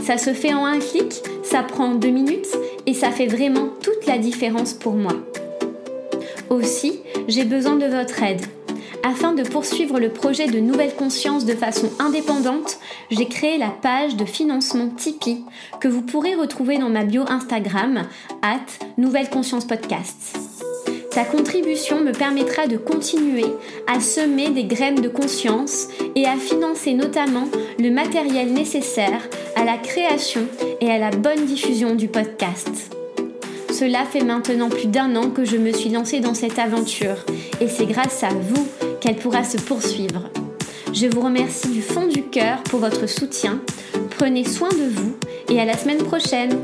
Ça 0.04 0.18
se 0.18 0.34
fait 0.34 0.54
en 0.54 0.66
un 0.66 0.80
clic, 0.80 1.22
ça 1.44 1.64
prend 1.64 1.96
2 1.96 2.08
minutes 2.10 2.56
et 2.86 2.94
ça 2.94 3.12
fait 3.12 3.28
vraiment 3.28 3.70
toute 3.82 4.06
la 4.06 4.18
différence 4.18 4.74
pour 4.74 4.94
moi. 4.94 5.14
Aussi, 6.50 7.02
j'ai 7.28 7.44
besoin 7.44 7.76
de 7.76 7.88
votre 7.88 8.22
aide. 8.22 8.46
Afin 9.04 9.34
de 9.34 9.44
poursuivre 9.44 10.00
le 10.00 10.10
projet 10.10 10.48
de 10.48 10.60
Nouvelle 10.60 10.96
Conscience 10.96 11.46
de 11.46 11.54
façon 11.54 11.90
indépendante, 12.00 12.80
j'ai 13.12 13.28
créé 13.28 13.58
la 13.58 13.70
page 13.70 14.16
de 14.16 14.26
financement 14.26 14.90
Tipeee 14.90 15.44
que 15.80 15.88
vous 15.88 16.02
pourrez 16.02 16.36
retrouver 16.36 16.78
dans 16.78 16.90
ma 16.90 17.04
bio 17.04 17.24
Instagram, 17.28 18.04
at 18.42 18.66
Nouvelle 18.98 19.30
Conscience 19.30 19.66
Podcast. 19.66 20.38
Ta 21.12 21.24
contribution 21.24 22.02
me 22.02 22.12
permettra 22.12 22.68
de 22.68 22.76
continuer 22.76 23.46
à 23.88 24.02
semer 24.02 24.50
des 24.50 24.66
graines 24.66 25.02
de 25.02 25.08
conscience 25.08 25.88
et 26.16 26.28
à 26.28 26.36
financer 26.36 26.94
notamment 26.94 27.48
le 27.80 27.90
matériel 27.90 28.52
nécessaire 28.52 29.22
à 29.56 29.64
la 29.64 29.78
création 29.78 30.42
et 30.82 30.92
à 30.92 30.98
la 30.98 31.12
bonne 31.12 31.46
diffusion 31.46 31.96
du 31.96 32.10
podcast. 32.10 32.94
Cela 33.72 34.06
fait 34.06 34.24
maintenant 34.24 34.70
plus 34.70 34.88
d'un 34.88 35.16
an 35.16 35.30
que 35.30 35.46
je 35.46 35.58
me 35.58 35.72
suis 35.72 35.90
lancée 35.90 36.20
dans 36.22 36.34
cette 36.34 36.60
aventure 36.60 37.26
et 37.62 37.68
c'est 37.68 37.86
grâce 37.86 38.24
à 38.24 38.30
vous 38.30 38.68
qu'elle 39.06 39.18
pourra 39.18 39.44
se 39.44 39.58
poursuivre. 39.58 40.32
Je 40.92 41.06
vous 41.06 41.22
remercie 41.22 41.70
du 41.70 41.84
fond 41.84 42.08
du 42.08 42.24
cœur 42.24 42.64
pour 42.64 42.80
votre 42.80 43.08
soutien. 43.08 43.62
Prenez 44.18 44.44
soin 44.44 44.70
de 44.70 44.90
vous 44.90 45.16
et 45.48 45.62
à 45.62 45.66
la 45.66 45.78
semaine 45.78 46.04
prochaine. 46.04 46.58